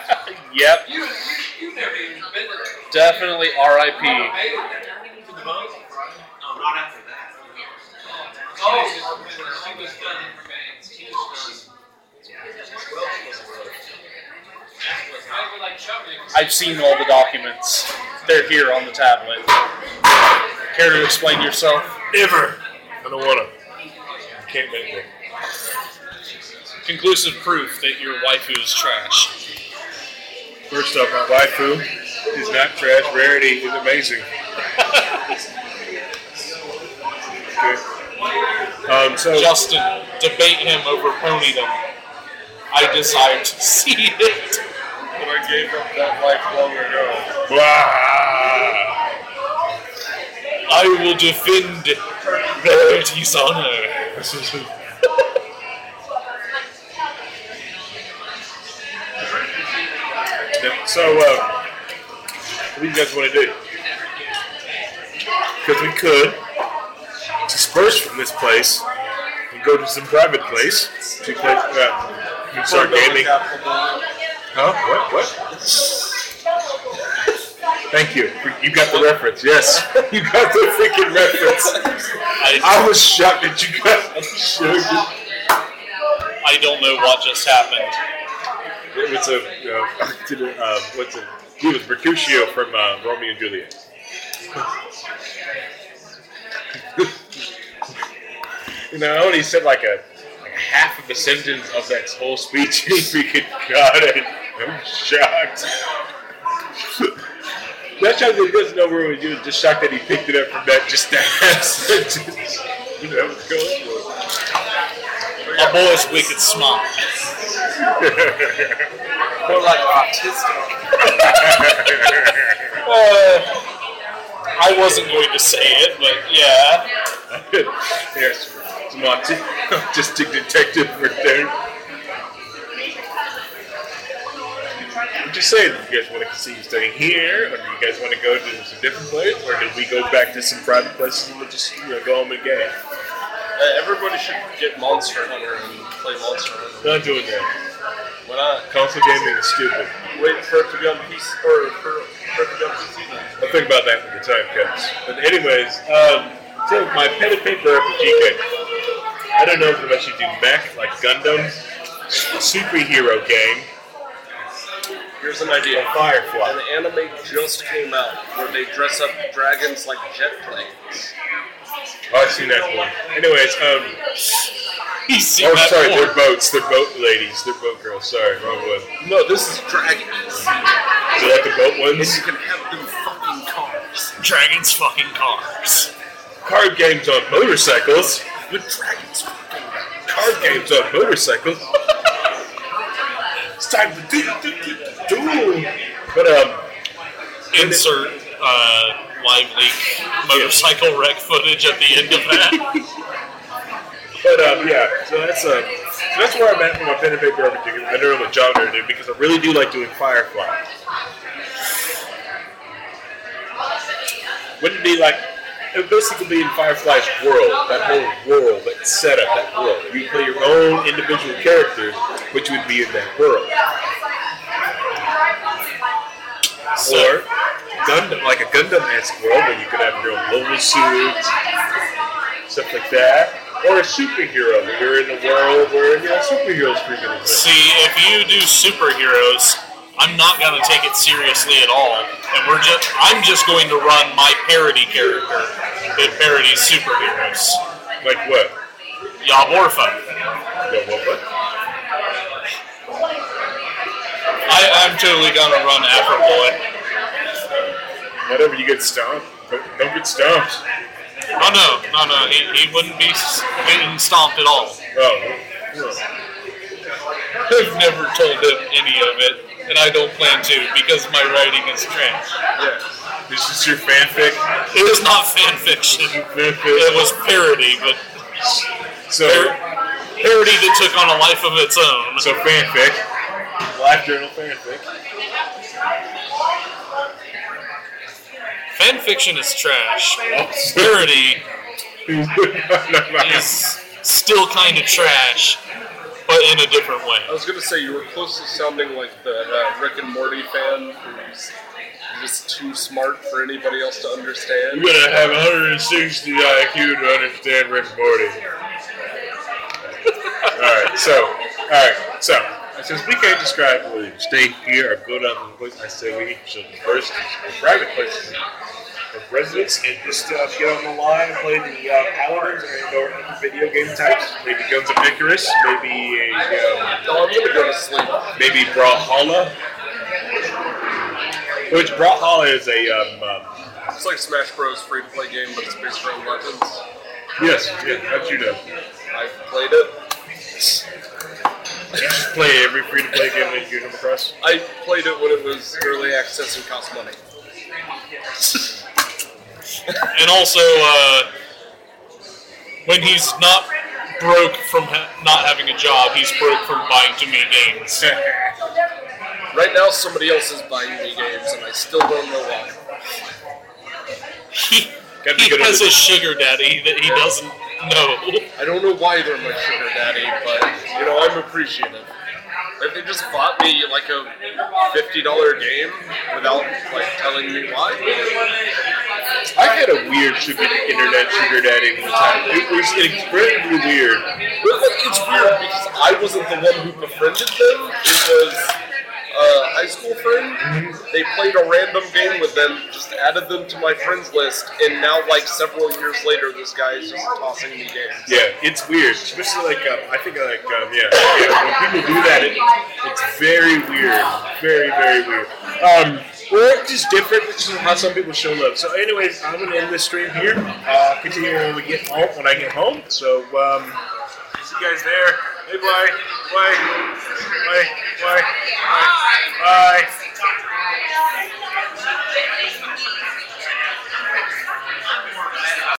Yep. 0.53 0.85
You, 0.89 0.99
you, 0.99 1.07
you've 1.61 1.75
never 1.75 1.95
even 1.95 2.21
been 2.33 2.47
to 2.47 2.57
there. 2.57 2.91
Definitely 2.91 3.47
RIP. 3.47 4.01
No, 4.03 4.27
not 6.57 6.77
after 6.77 6.99
that. 7.07 7.33
Oh, 8.63 8.85
she 9.65 9.81
was 9.81 9.91
done 9.97 10.17
in 10.21 10.31
remains. 10.43 10.91
She 10.91 11.05
was 11.05 11.67
done. 11.67 11.75
I 15.33 15.51
would 15.53 15.61
like 15.61 15.77
chuckling. 15.77 16.17
I've 16.35 16.51
seen 16.51 16.79
all 16.81 16.97
the 16.97 17.05
documents. 17.05 17.91
They're 18.27 18.47
here 18.49 18.73
on 18.73 18.85
the 18.85 18.91
tablet. 18.91 19.39
Care 20.75 20.91
to 20.91 21.03
explain 21.03 21.41
yourself? 21.41 21.83
Never. 22.13 22.55
I 22.99 23.09
don't 23.09 23.25
wanna. 23.25 23.47
You 23.83 23.91
can't 24.47 24.71
make 24.71 24.93
me. 24.93 25.01
Conclusive 26.85 27.35
proof 27.35 27.79
that 27.81 27.99
your 28.01 28.15
waifu 28.15 28.57
is 28.61 28.73
trash. 28.73 29.50
First 30.71 30.95
off, 30.95 31.09
my 31.11 31.27
waifu 31.35 31.81
is 32.39 32.49
not 32.49 32.77
trash. 32.77 33.03
Rarity 33.13 33.59
is 33.59 33.73
amazing. 33.73 34.21
okay. 37.57 37.75
Um, 38.89 39.17
so 39.17 39.37
Justin, 39.37 39.83
debate 40.21 40.59
him 40.59 40.79
over 40.87 41.09
ponydom. 41.19 41.67
I 42.73 42.89
desire 42.95 43.43
to 43.43 43.61
see 43.61 43.95
it. 43.97 44.59
But 45.19 45.27
I 45.27 45.45
gave 45.49 45.73
up 45.73 45.91
that 45.97 46.23
life 46.23 46.39
long 46.55 46.71
ago. 46.71 47.03
Blah. 47.49 47.91
I 50.71 50.87
will 51.03 51.17
defend 51.17 51.85
Rarity's 52.63 53.35
honor. 53.35 54.77
So, 60.61 61.01
uh, 61.01 61.63
what 62.73 62.81
do 62.81 62.87
you 62.87 62.93
guys 62.93 63.15
want 63.15 63.31
to 63.31 63.45
do? 63.45 63.51
Because 65.59 65.81
we 65.81 65.91
could 65.93 66.35
disperse 67.47 67.97
from 67.99 68.19
this 68.19 68.31
place 68.33 68.79
and 69.53 69.63
go 69.63 69.75
to 69.77 69.87
some 69.87 70.03
private 70.03 70.41
place 70.41 71.19
to 71.25 71.33
play, 71.33 71.55
uh, 71.55 72.63
start 72.63 72.91
gaming. 72.91 73.25
Huh? 73.25 74.73
What? 74.87 75.13
What? 75.13 75.25
Thank 77.91 78.15
you. 78.15 78.29
You 78.61 78.71
got 78.71 78.93
the 78.93 79.01
reference. 79.01 79.43
Yes, 79.43 79.81
you 80.11 80.21
got 80.23 80.53
the 80.53 80.59
freaking 80.77 81.11
reference. 81.11 81.73
I 82.63 82.85
was 82.87 83.01
shocked 83.03 83.41
that 83.41 83.67
you 83.67 83.81
got. 83.83 83.97
I 86.45 86.57
don't 86.61 86.81
know 86.81 86.95
what 86.97 87.23
just 87.23 87.47
happened. 87.47 88.20
It 88.95 89.11
was 89.11 89.27
a 89.27 89.37
uh, 89.37 89.41
uh, 90.63 90.79
what's 90.95 91.15
it? 91.15 91.23
It 91.63 91.73
was 91.73 91.87
Mercutio 91.87 92.47
from 92.47 92.73
uh, 92.75 92.97
Romeo 93.05 93.29
and 93.31 93.39
Juliet. 93.39 93.77
You 98.91 98.97
know, 98.97 99.15
I 99.15 99.23
only 99.23 99.41
said 99.41 99.63
like 99.63 99.83
a 99.83 100.01
like 100.41 100.51
half 100.51 101.01
of 101.01 101.09
a 101.09 101.15
sentence 101.15 101.65
of 101.77 101.87
that 101.87 102.09
whole 102.19 102.35
speech, 102.35 102.79
he 102.81 102.95
freaking 102.95 103.49
got 103.69 103.95
it. 103.95 104.25
I'm 104.59 104.83
shocked. 104.83 105.65
Not 108.01 108.15
shocked 108.19 108.35
that 108.35 108.45
he 108.45 108.51
doesn't 108.51 108.75
know 108.75 108.89
where 108.89 109.15
he 109.15 109.27
was, 109.27 109.39
just 109.45 109.61
shocked 109.61 109.79
that 109.81 109.93
he 109.93 109.99
picked 109.99 110.27
it 110.27 110.35
up 110.35 110.49
from 110.49 110.65
that 110.67 110.89
just 110.89 111.09
that 111.11 111.23
sentence. 111.63 112.59
You 113.01 113.11
know, 113.11 113.33
going. 113.49 114.00
A 115.61 115.71
boy's 115.71 116.05
wicked 116.11 116.39
smart. 116.39 116.81
More 119.47 119.61
like 119.61 119.79
autistic. 119.79 120.57
Uh, 122.83 123.39
I 124.59 124.75
wasn't 124.77 125.07
going 125.07 125.29
to 125.31 125.39
say 125.39 125.59
it, 125.61 125.97
but 125.97 126.13
yeah. 126.29 126.87
yes, 128.19 128.49
some 128.89 129.01
auti- 129.01 129.35
autistic 129.69 130.31
detective 130.33 130.89
right 130.99 131.15
there. 131.23 131.47
I'm 135.23 135.31
just 135.31 135.49
saying, 135.49 135.71
do 135.89 135.95
you 135.95 136.01
guys 136.03 136.11
want 136.11 136.23
to 136.23 136.29
continue 136.29 136.63
staying 136.63 136.93
here, 136.93 137.53
or 137.53 137.57
do 137.57 137.63
you 137.63 137.79
guys 137.81 138.01
want 138.01 138.13
to 138.13 138.21
go 138.21 138.37
to 138.37 138.65
some 138.65 138.81
different 138.81 139.07
place, 139.07 139.35
or 139.47 139.57
do 139.59 139.69
we 139.77 139.85
go 139.85 140.01
back 140.11 140.33
to 140.33 140.41
some 140.41 140.61
private 140.63 140.91
places 140.93 141.29
and 141.29 141.39
we'll 141.39 141.49
just 141.49 141.77
you 141.77 141.87
know, 141.87 142.03
go 142.03 142.15
home 142.23 142.31
and 142.33 142.43
game? 142.43 142.69
Uh, 143.59 143.81
everybody 143.81 144.17
should 144.17 144.37
get 144.59 144.79
Monster 144.79 145.27
Hunter 145.27 145.59
and 145.59 145.73
play 145.99 146.15
Monster 146.19 146.53
Hunter. 146.55 146.87
Not 146.87 147.03
doing 147.03 147.25
that. 147.27 147.43
Why 148.27 148.35
not? 148.37 148.69
Console 148.71 149.03
gaming 149.03 149.35
is 149.35 149.45
stupid. 149.51 149.87
Wait 150.23 150.39
for 150.45 150.63
it 150.63 150.71
to 150.71 150.77
be 150.79 150.87
on 150.87 150.95
PC 151.11 151.25
or 151.43 151.67
for, 151.83 152.05
for 152.07 152.41
it 152.43 152.49
to 152.49 152.55
be 152.57 152.65
on 152.65 152.75
PC 152.79 152.95
then. 153.11 153.23
I'll 153.43 153.51
think 153.51 153.67
about 153.67 153.83
that 153.85 154.07
when 154.07 154.13
the 154.15 154.23
time 154.23 154.47
comes. 154.55 154.81
But 155.03 155.19
anyways, 155.25 155.83
um, 155.91 156.31
so 156.71 156.85
my 156.95 157.11
pen 157.19 157.35
and 157.35 157.43
paper 157.43 157.75
RPG 157.75 158.07
game. 158.23 158.39
I 159.35 159.43
don't 159.45 159.59
know 159.59 159.73
if 159.73 159.81
much 159.89 160.07
you 160.07 160.13
do 160.15 160.27
mech, 160.39 160.77
like 160.77 160.91
Gundam, 161.01 161.43
superhero 162.39 163.25
game. 163.27 163.63
Here's 165.21 165.41
an 165.41 165.49
idea. 165.49 165.81
A 165.81 165.93
Firefly. 165.93 166.49
An 166.49 166.85
anime 166.85 167.09
just 167.23 167.65
came 167.65 167.93
out 167.93 168.15
where 168.37 168.51
they 168.51 168.65
dress 168.73 169.01
up 169.01 169.11
dragons 169.33 169.85
like 169.85 169.99
jet 170.17 170.31
planes. 170.47 171.13
Oh, 172.13 172.19
I've 172.19 172.31
seen 172.31 172.49
that 172.49 172.75
one. 172.75 172.89
Anyways, 173.15 173.55
um, 173.61 173.83
He's 175.07 175.41
oh, 175.43 175.55
sorry, 175.67 175.89
before. 175.89 176.05
they're 176.05 176.15
boats. 176.15 176.51
They're 176.51 176.61
boat 176.69 176.87
ladies. 176.99 177.43
They're 177.43 177.53
boat 177.55 177.81
girls. 177.83 178.09
Sorry, 178.09 178.37
wrong 178.43 178.59
one. 178.67 179.09
No, 179.09 179.27
this 179.27 179.47
is 179.49 179.57
dragons. 179.69 180.45
Do 180.45 181.25
you 181.25 181.31
like 181.31 181.43
the 181.43 181.53
boat 181.57 181.73
And 181.73 181.97
ones? 181.99 182.15
you 182.15 182.23
can 182.23 182.35
have 182.35 182.71
them 182.71 182.85
fucking 182.85 183.45
cars. 183.47 184.13
Dragons 184.21 184.71
fucking 184.71 185.11
cars. 185.13 185.93
Card 186.45 186.77
games 186.77 187.09
on 187.09 187.21
motorcycles. 187.31 188.23
With 188.51 188.67
dragons 188.69 189.21
fucking 189.23 189.63
them. 189.63 190.07
Card 190.07 190.35
games 190.43 190.71
on 190.71 190.83
motorcycles. 190.93 191.59
it's 193.55 193.71
time 193.71 193.93
to 193.95 194.01
do, 194.07 194.21
do, 194.41 194.51
do, 194.63 194.75
do, 195.09 195.15
do. 195.61 195.67
But 196.15 196.27
um, 196.27 196.59
Insert 197.61 198.11
uh, 198.41 199.10
LiveLeak 199.23 200.27
motorcycle 200.27 200.99
wreck 200.99 201.17
footage 201.17 201.65
at 201.65 201.79
the 201.79 201.89
end 201.97 202.13
of 202.13 202.21
that. 202.29 202.51
But 204.23 204.39
um, 204.39 204.67
yeah, 204.67 204.87
so 205.05 205.17
that's 205.17 205.43
uh, 205.43 205.61
so 205.61 206.19
that's 206.19 206.35
where 206.35 206.53
I'm 206.53 206.61
at 206.61 206.77
for 206.77 206.85
my 206.85 206.93
pen 206.95 207.13
and 207.13 207.21
paper 207.21 207.41
RPG. 207.41 207.85
I 207.85 207.97
don't 207.97 208.19
know 208.19 208.25
what 208.25 208.33
genre 208.33 208.65
to 208.65 208.71
do 208.71 208.85
because 208.85 209.09
I 209.09 209.17
really 209.17 209.39
do 209.39 209.53
like 209.53 209.71
doing 209.71 209.89
Firefly. 209.97 210.45
Wouldn't 214.61 214.81
it 214.81 214.83
be 214.83 214.99
like 214.99 215.15
it 215.73 215.77
would 215.77 215.89
basically 215.89 216.27
be 216.27 216.41
in 216.41 216.49
Firefly's 216.49 217.07
world, 217.23 217.49
that 217.69 217.81
whole 217.87 218.29
world, 218.29 218.61
that 218.65 218.85
setup, 218.85 219.25
that 219.35 219.55
world. 219.57 219.81
You 219.93 220.09
play 220.09 220.25
your 220.25 220.43
own 220.43 220.85
individual 220.85 221.33
character, 221.41 221.93
which 222.33 222.51
would 222.51 222.67
be 222.67 222.83
in 222.83 222.91
that 222.91 223.07
world. 223.17 223.47
Or 226.91 227.23
Gundam, 227.91 228.23
like 228.23 228.39
a 228.39 228.47
Gundam-esque 228.55 229.19
world 229.19 229.43
where 229.51 229.59
you 229.59 229.67
could 229.67 229.83
have 229.83 229.99
your 229.99 230.15
own 230.15 230.23
mobile 230.31 230.55
suits, 230.55 231.27
stuff 232.47 232.71
like 232.71 232.87
that. 232.87 233.35
Or 233.67 233.83
a 233.83 233.85
superhero 233.85 234.63
where 234.63 234.79
you're 234.79 235.03
in 235.03 235.11
a 235.11 235.19
world 235.27 235.75
where 235.75 235.99
you 235.99 236.07
know 236.07 236.23
superheroes 236.23 236.79
freaking 236.87 237.11
exist. 237.19 237.43
See, 237.43 237.63
if 237.83 237.93
you 237.99 238.23
do 238.31 238.39
superheroes, 238.47 239.59
I'm 239.99 240.15
not 240.15 240.39
gonna 240.39 240.63
take 240.63 240.87
it 240.87 240.95
seriously 240.95 241.59
at 241.59 241.67
all, 241.67 241.99
and 241.99 242.47
we're 242.47 242.63
just 242.63 242.87
I'm 242.95 243.21
just 243.27 243.45
going 243.45 243.67
to 243.67 243.75
run 243.75 244.15
my 244.15 244.31
parody 244.47 244.87
character 244.87 245.43
that 245.99 246.15
parodies 246.15 246.63
superheroes. 246.63 247.43
Like 248.07 248.23
what? 248.31 248.55
Yaborfa. 249.27 249.91
What? 250.87 251.19
I, 254.47 254.87
I'm 254.87 254.97
totally 254.97 255.35
gonna 255.35 255.59
run 255.67 255.83
Afro 255.83 256.17
Boy. 256.23 256.70
Whatever, 258.31 258.55
you 258.55 258.65
get 258.65 258.81
stomped. 258.81 259.25
Don't, 259.49 259.63
don't 259.77 259.93
get 259.93 260.07
stomped. 260.07 260.55
Oh 261.29 261.51
no, 261.53 261.83
no, 261.93 262.05
no, 262.07 262.27
he, 262.27 262.47
he 262.57 262.73
wouldn't 262.73 262.97
be 262.97 263.11
getting 263.67 263.99
stomped 263.99 264.39
at 264.39 264.47
all. 264.47 264.75
Oh. 264.97 265.37
I've 267.51 267.75
never 267.79 268.07
told 268.15 268.39
him 268.39 268.57
any 268.71 268.95
of 269.03 269.15
it, 269.19 269.35
and 269.69 269.77
I 269.77 269.89
don't 269.91 270.11
plan 270.13 270.43
to 270.43 270.67
because 270.73 271.05
my 271.11 271.23
writing 271.35 271.67
is 271.73 271.83
trash. 271.83 272.31
Yeah. 272.59 272.79
This 273.29 273.47
is 273.51 273.67
your 273.67 273.77
fanfic? 273.77 274.33
It 274.75 274.83
is 274.91 275.01
not 275.03 275.27
fan 275.27 275.55
fiction. 275.59 276.05
It 276.35 276.95
was 276.95 277.11
parody, 277.23 277.79
but 277.79 277.95
So, 279.11 279.27
parody 279.27 280.55
that 280.63 280.73
took 280.79 280.95
on 280.99 281.07
a 281.11 281.19
life 281.19 281.43
of 281.45 281.53
its 281.59 281.77
own. 281.77 282.19
so 282.19 282.33
fanfic. 282.43 282.91
LiveJournal 283.79 284.29
fanfic. 284.35 284.79
Fan 288.81 288.99
fiction 289.01 289.37
is 289.37 289.53
trash. 289.53 290.17
Parody 290.73 291.35
is 293.37 293.79
still 294.01 294.47
kind 294.47 294.75
of 294.75 294.85
trash, 294.85 295.59
but 296.25 296.39
in 296.51 296.59
a 296.61 296.65
different 296.65 297.03
way. 297.03 297.19
I 297.29 297.31
was 297.31 297.45
gonna 297.45 297.61
say 297.61 297.79
you 297.79 297.93
were 297.93 298.05
close 298.05 298.39
to 298.39 298.47
sounding 298.47 298.95
like 298.95 299.11
the 299.23 299.29
uh, 299.29 299.79
Rick 299.79 299.99
and 300.01 300.11
Morty 300.11 300.41
fan 300.41 300.95
who's 300.95 301.51
just 302.21 302.49
too 302.49 302.73
smart 302.73 303.23
for 303.25 303.43
anybody 303.43 303.83
else 303.83 304.01
to 304.01 304.07
understand. 304.07 304.81
You're 304.81 304.91
gonna 304.91 305.15
have 305.15 305.29
160 305.29 306.31
IQ 306.31 306.73
to 306.73 307.05
understand 307.05 307.69
Rick 307.69 307.85
and 307.85 307.97
Morty. 307.97 308.23
alright, 310.57 310.97
so, 310.97 311.35
alright, 311.65 311.95
so, 312.19 312.33
since 312.83 313.05
we 313.07 313.13
can't 313.15 313.39
describe 313.39 313.83
whether 313.85 314.05
you 314.07 314.19
stay 314.19 314.49
here 314.65 314.93
or 314.93 314.95
go 315.07 315.19
down 315.19 315.35
to 315.45 315.51
the 315.51 315.57
place, 315.57 315.79
I 315.81 315.87
say 315.87 316.17
we 316.25 316.37
should 316.45 316.65
first 316.83 317.11
private 317.59 317.89
places 317.95 318.33
of 319.15 319.31
residence 319.31 319.81
and 319.85 319.97
just 320.05 320.31
uh, 320.31 320.47
get 320.57 320.75
on 320.77 320.83
the 320.95 321.01
line 321.01 321.29
and 321.29 321.37
play 321.39 321.59
the 321.59 321.91
uh, 321.91 322.03
Paladins 322.15 322.63
and 322.63 322.95
or 322.95 323.13
other 323.13 323.37
video 323.41 323.71
game 323.71 323.87
types. 323.95 324.31
Maybe 324.45 324.59
Guns 324.71 324.89
of 324.89 324.97
Icarus, 325.05 325.49
maybe 325.65 326.19
a, 326.19 326.33
um, 326.33 327.03
Oh, 327.09 327.27
I'm 327.27 327.33
gonna 327.39 327.53
go 327.53 327.67
to 327.71 327.77
sleep. 327.77 328.07
maybe 328.39 328.63
Brawlhalla. 328.71 329.51
Which 331.73 331.87
Brawlhalla 331.91 332.53
is 332.53 332.67
a, 332.67 332.89
um, 332.89 333.23
um, 333.23 333.41
It's 333.89 334.05
like 334.05 334.17
Smash 334.17 334.51
Bros. 334.55 334.81
free 334.81 335.01
to 335.03 335.07
play 335.09 335.29
game, 335.31 335.49
but 335.55 335.65
it's 335.65 335.75
based 335.75 336.05
around 336.05 336.25
weapons. 336.25 336.59
yes, 337.41 337.69
yeah, 337.85 337.97
how'd 338.09 338.29
you 338.29 338.37
know? 338.39 338.55
I've 339.15 339.31
played 339.47 339.69
it. 339.71 339.89
You 341.93 341.99
just 342.09 342.33
play 342.33 342.63
every 342.63 342.83
free 342.83 343.03
to 343.03 343.09
play 343.09 343.29
game 343.29 343.51
that 343.53 343.71
you 343.71 343.79
come 343.81 343.89
across? 343.89 344.33
I 344.43 344.59
played 344.85 345.05
it 345.05 345.19
when 345.19 345.31
it 345.31 345.43
was 345.43 345.77
early 345.85 346.13
access 346.13 346.57
and 346.57 346.65
cost 346.67 346.93
money. 346.93 347.11
And 350.19 350.29
also, 350.29 350.59
uh, 350.59 351.31
when 352.85 353.01
he's 353.01 353.31
not 353.39 353.65
broke 354.19 354.55
from 354.69 354.83
ha- 354.83 355.09
not 355.23 355.45
having 355.45 355.69
a 355.69 355.77
job, 355.77 356.11
he's 356.13 356.31
broke 356.39 356.59
from 356.65 356.79
buying 356.89 357.13
too 357.17 357.29
many 357.31 357.49
games. 357.49 358.03
Right 359.53 359.73
now, 359.75 359.89
somebody 359.89 360.29
else 360.29 360.49
is 360.49 360.61
buying 360.69 360.91
me 361.03 361.13
games, 361.13 361.51
and 361.53 361.65
I 361.65 361.71
still 361.71 361.99
don't 361.99 362.25
know 362.31 362.39
why. 362.39 362.71
He, 364.49 364.91
Gotta 365.25 365.35
be 365.35 365.43
he 365.43 365.49
good 365.49 365.59
has 365.59 365.81
a 365.81 365.91
sugar 365.91 366.35
daddy 366.35 366.81
that 366.85 366.99
he 367.01 367.09
doesn't 367.09 367.47
know. 367.47 368.39
I 368.57 368.63
don't 368.63 368.81
know 368.81 368.95
why 368.95 369.21
they're 369.21 369.37
my 369.37 369.51
sugar 369.59 369.89
daddy, 369.93 370.23
but 370.45 370.63
you 371.01 371.07
know 371.07 371.17
I'm 371.19 371.37
appreciative. 371.39 372.05
If 372.81 372.93
they 372.93 373.01
just 373.01 373.23
bought 373.31 373.59
me 373.61 373.83
like 373.91 374.09
a 374.09 374.25
fifty 374.93 375.21
dollar 375.21 375.59
game 375.59 375.89
without 376.35 376.61
like 376.93 377.09
telling 377.17 377.47
me 377.53 377.71
why, 377.71 377.93
I 379.57 379.65
had 379.65 379.89
a 379.89 380.09
weird 380.09 380.37
sugar, 380.37 380.61
internet 380.61 381.29
sugar 381.31 381.61
daddy 381.61 382.01
one 382.01 382.11
time. 382.11 382.49
It 382.53 382.69
was 382.69 382.89
incredibly 382.97 383.81
weird. 383.85 384.21
But 384.61 384.81
like, 384.81 384.97
it's 385.05 385.21
weird 385.25 385.57
because 385.61 385.87
I 385.93 386.19
wasn't 386.21 386.49
the 386.49 386.57
one 386.57 386.77
who 386.85 387.01
befriended 387.01 387.49
them. 387.49 387.79
It 388.05 388.21
was 388.29 388.80
high 389.33 389.87
school 389.87 390.13
friend. 390.15 390.95
They 391.13 391.23
played 391.35 391.55
a 391.55 391.67
random 391.69 392.03
game 392.13 392.39
with 392.39 392.53
them, 392.55 392.79
just 392.91 393.13
added 393.13 393.49
them 393.49 393.67
to 393.67 393.79
my 393.79 393.93
friends 393.93 394.33
list, 394.33 394.69
and 394.83 395.01
now, 395.01 395.19
like 395.29 395.47
several 395.47 395.91
years 395.99 396.17
later, 396.25 396.51
this 396.51 396.73
guy 396.73 396.93
is 396.93 397.11
just 397.11 397.25
tossing 397.37 397.71
me 397.71 397.85
games. 397.85 398.27
Yeah, 398.27 398.53
it's 398.61 398.87
weird, 398.87 399.15
especially 399.15 399.75
like 399.75 399.83
um, 399.87 399.99
I 400.11 400.17
think 400.17 400.37
like 400.37 400.65
um, 400.65 400.91
yeah, 400.93 401.09
yeah, 401.11 401.91
when 401.91 401.91
people 401.91 402.15
do 402.15 402.19
that, 402.27 402.41
it, 402.43 402.57
it's 402.57 403.23
very 403.39 403.79
weird, 403.89 404.21
very 404.61 404.89
very 404.89 405.27
weird. 405.27 405.47
Um, 405.81 406.19
just 406.87 407.09
different. 407.09 407.43
This 407.47 407.69
is 407.69 407.77
how 407.77 407.95
some 407.95 408.13
people 408.13 408.33
show 408.33 408.53
love. 408.53 408.77
So, 408.77 408.91
anyways, 408.93 409.41
I'm 409.43 409.59
gonna 409.59 409.75
end 409.75 409.93
this 409.93 410.03
stream 410.03 410.29
here. 410.31 410.55
Uh, 410.57 411.19
continue 411.21 411.53
when 411.53 411.75
we 411.75 411.83
get 411.83 412.07
home. 412.07 412.27
When 412.35 412.47
I 412.47 412.55
get 412.55 412.71
home. 412.71 413.01
So, 413.07 413.39
um, 413.57 413.91
see 414.63 414.75
you 414.79 414.91
guys 414.91 415.03
there. 415.03 415.50
Hey, 415.71 415.77
bye 415.77 416.11
bye 416.51 416.75
bye 417.65 417.87
bye 418.21 418.43
bye. 419.63 420.21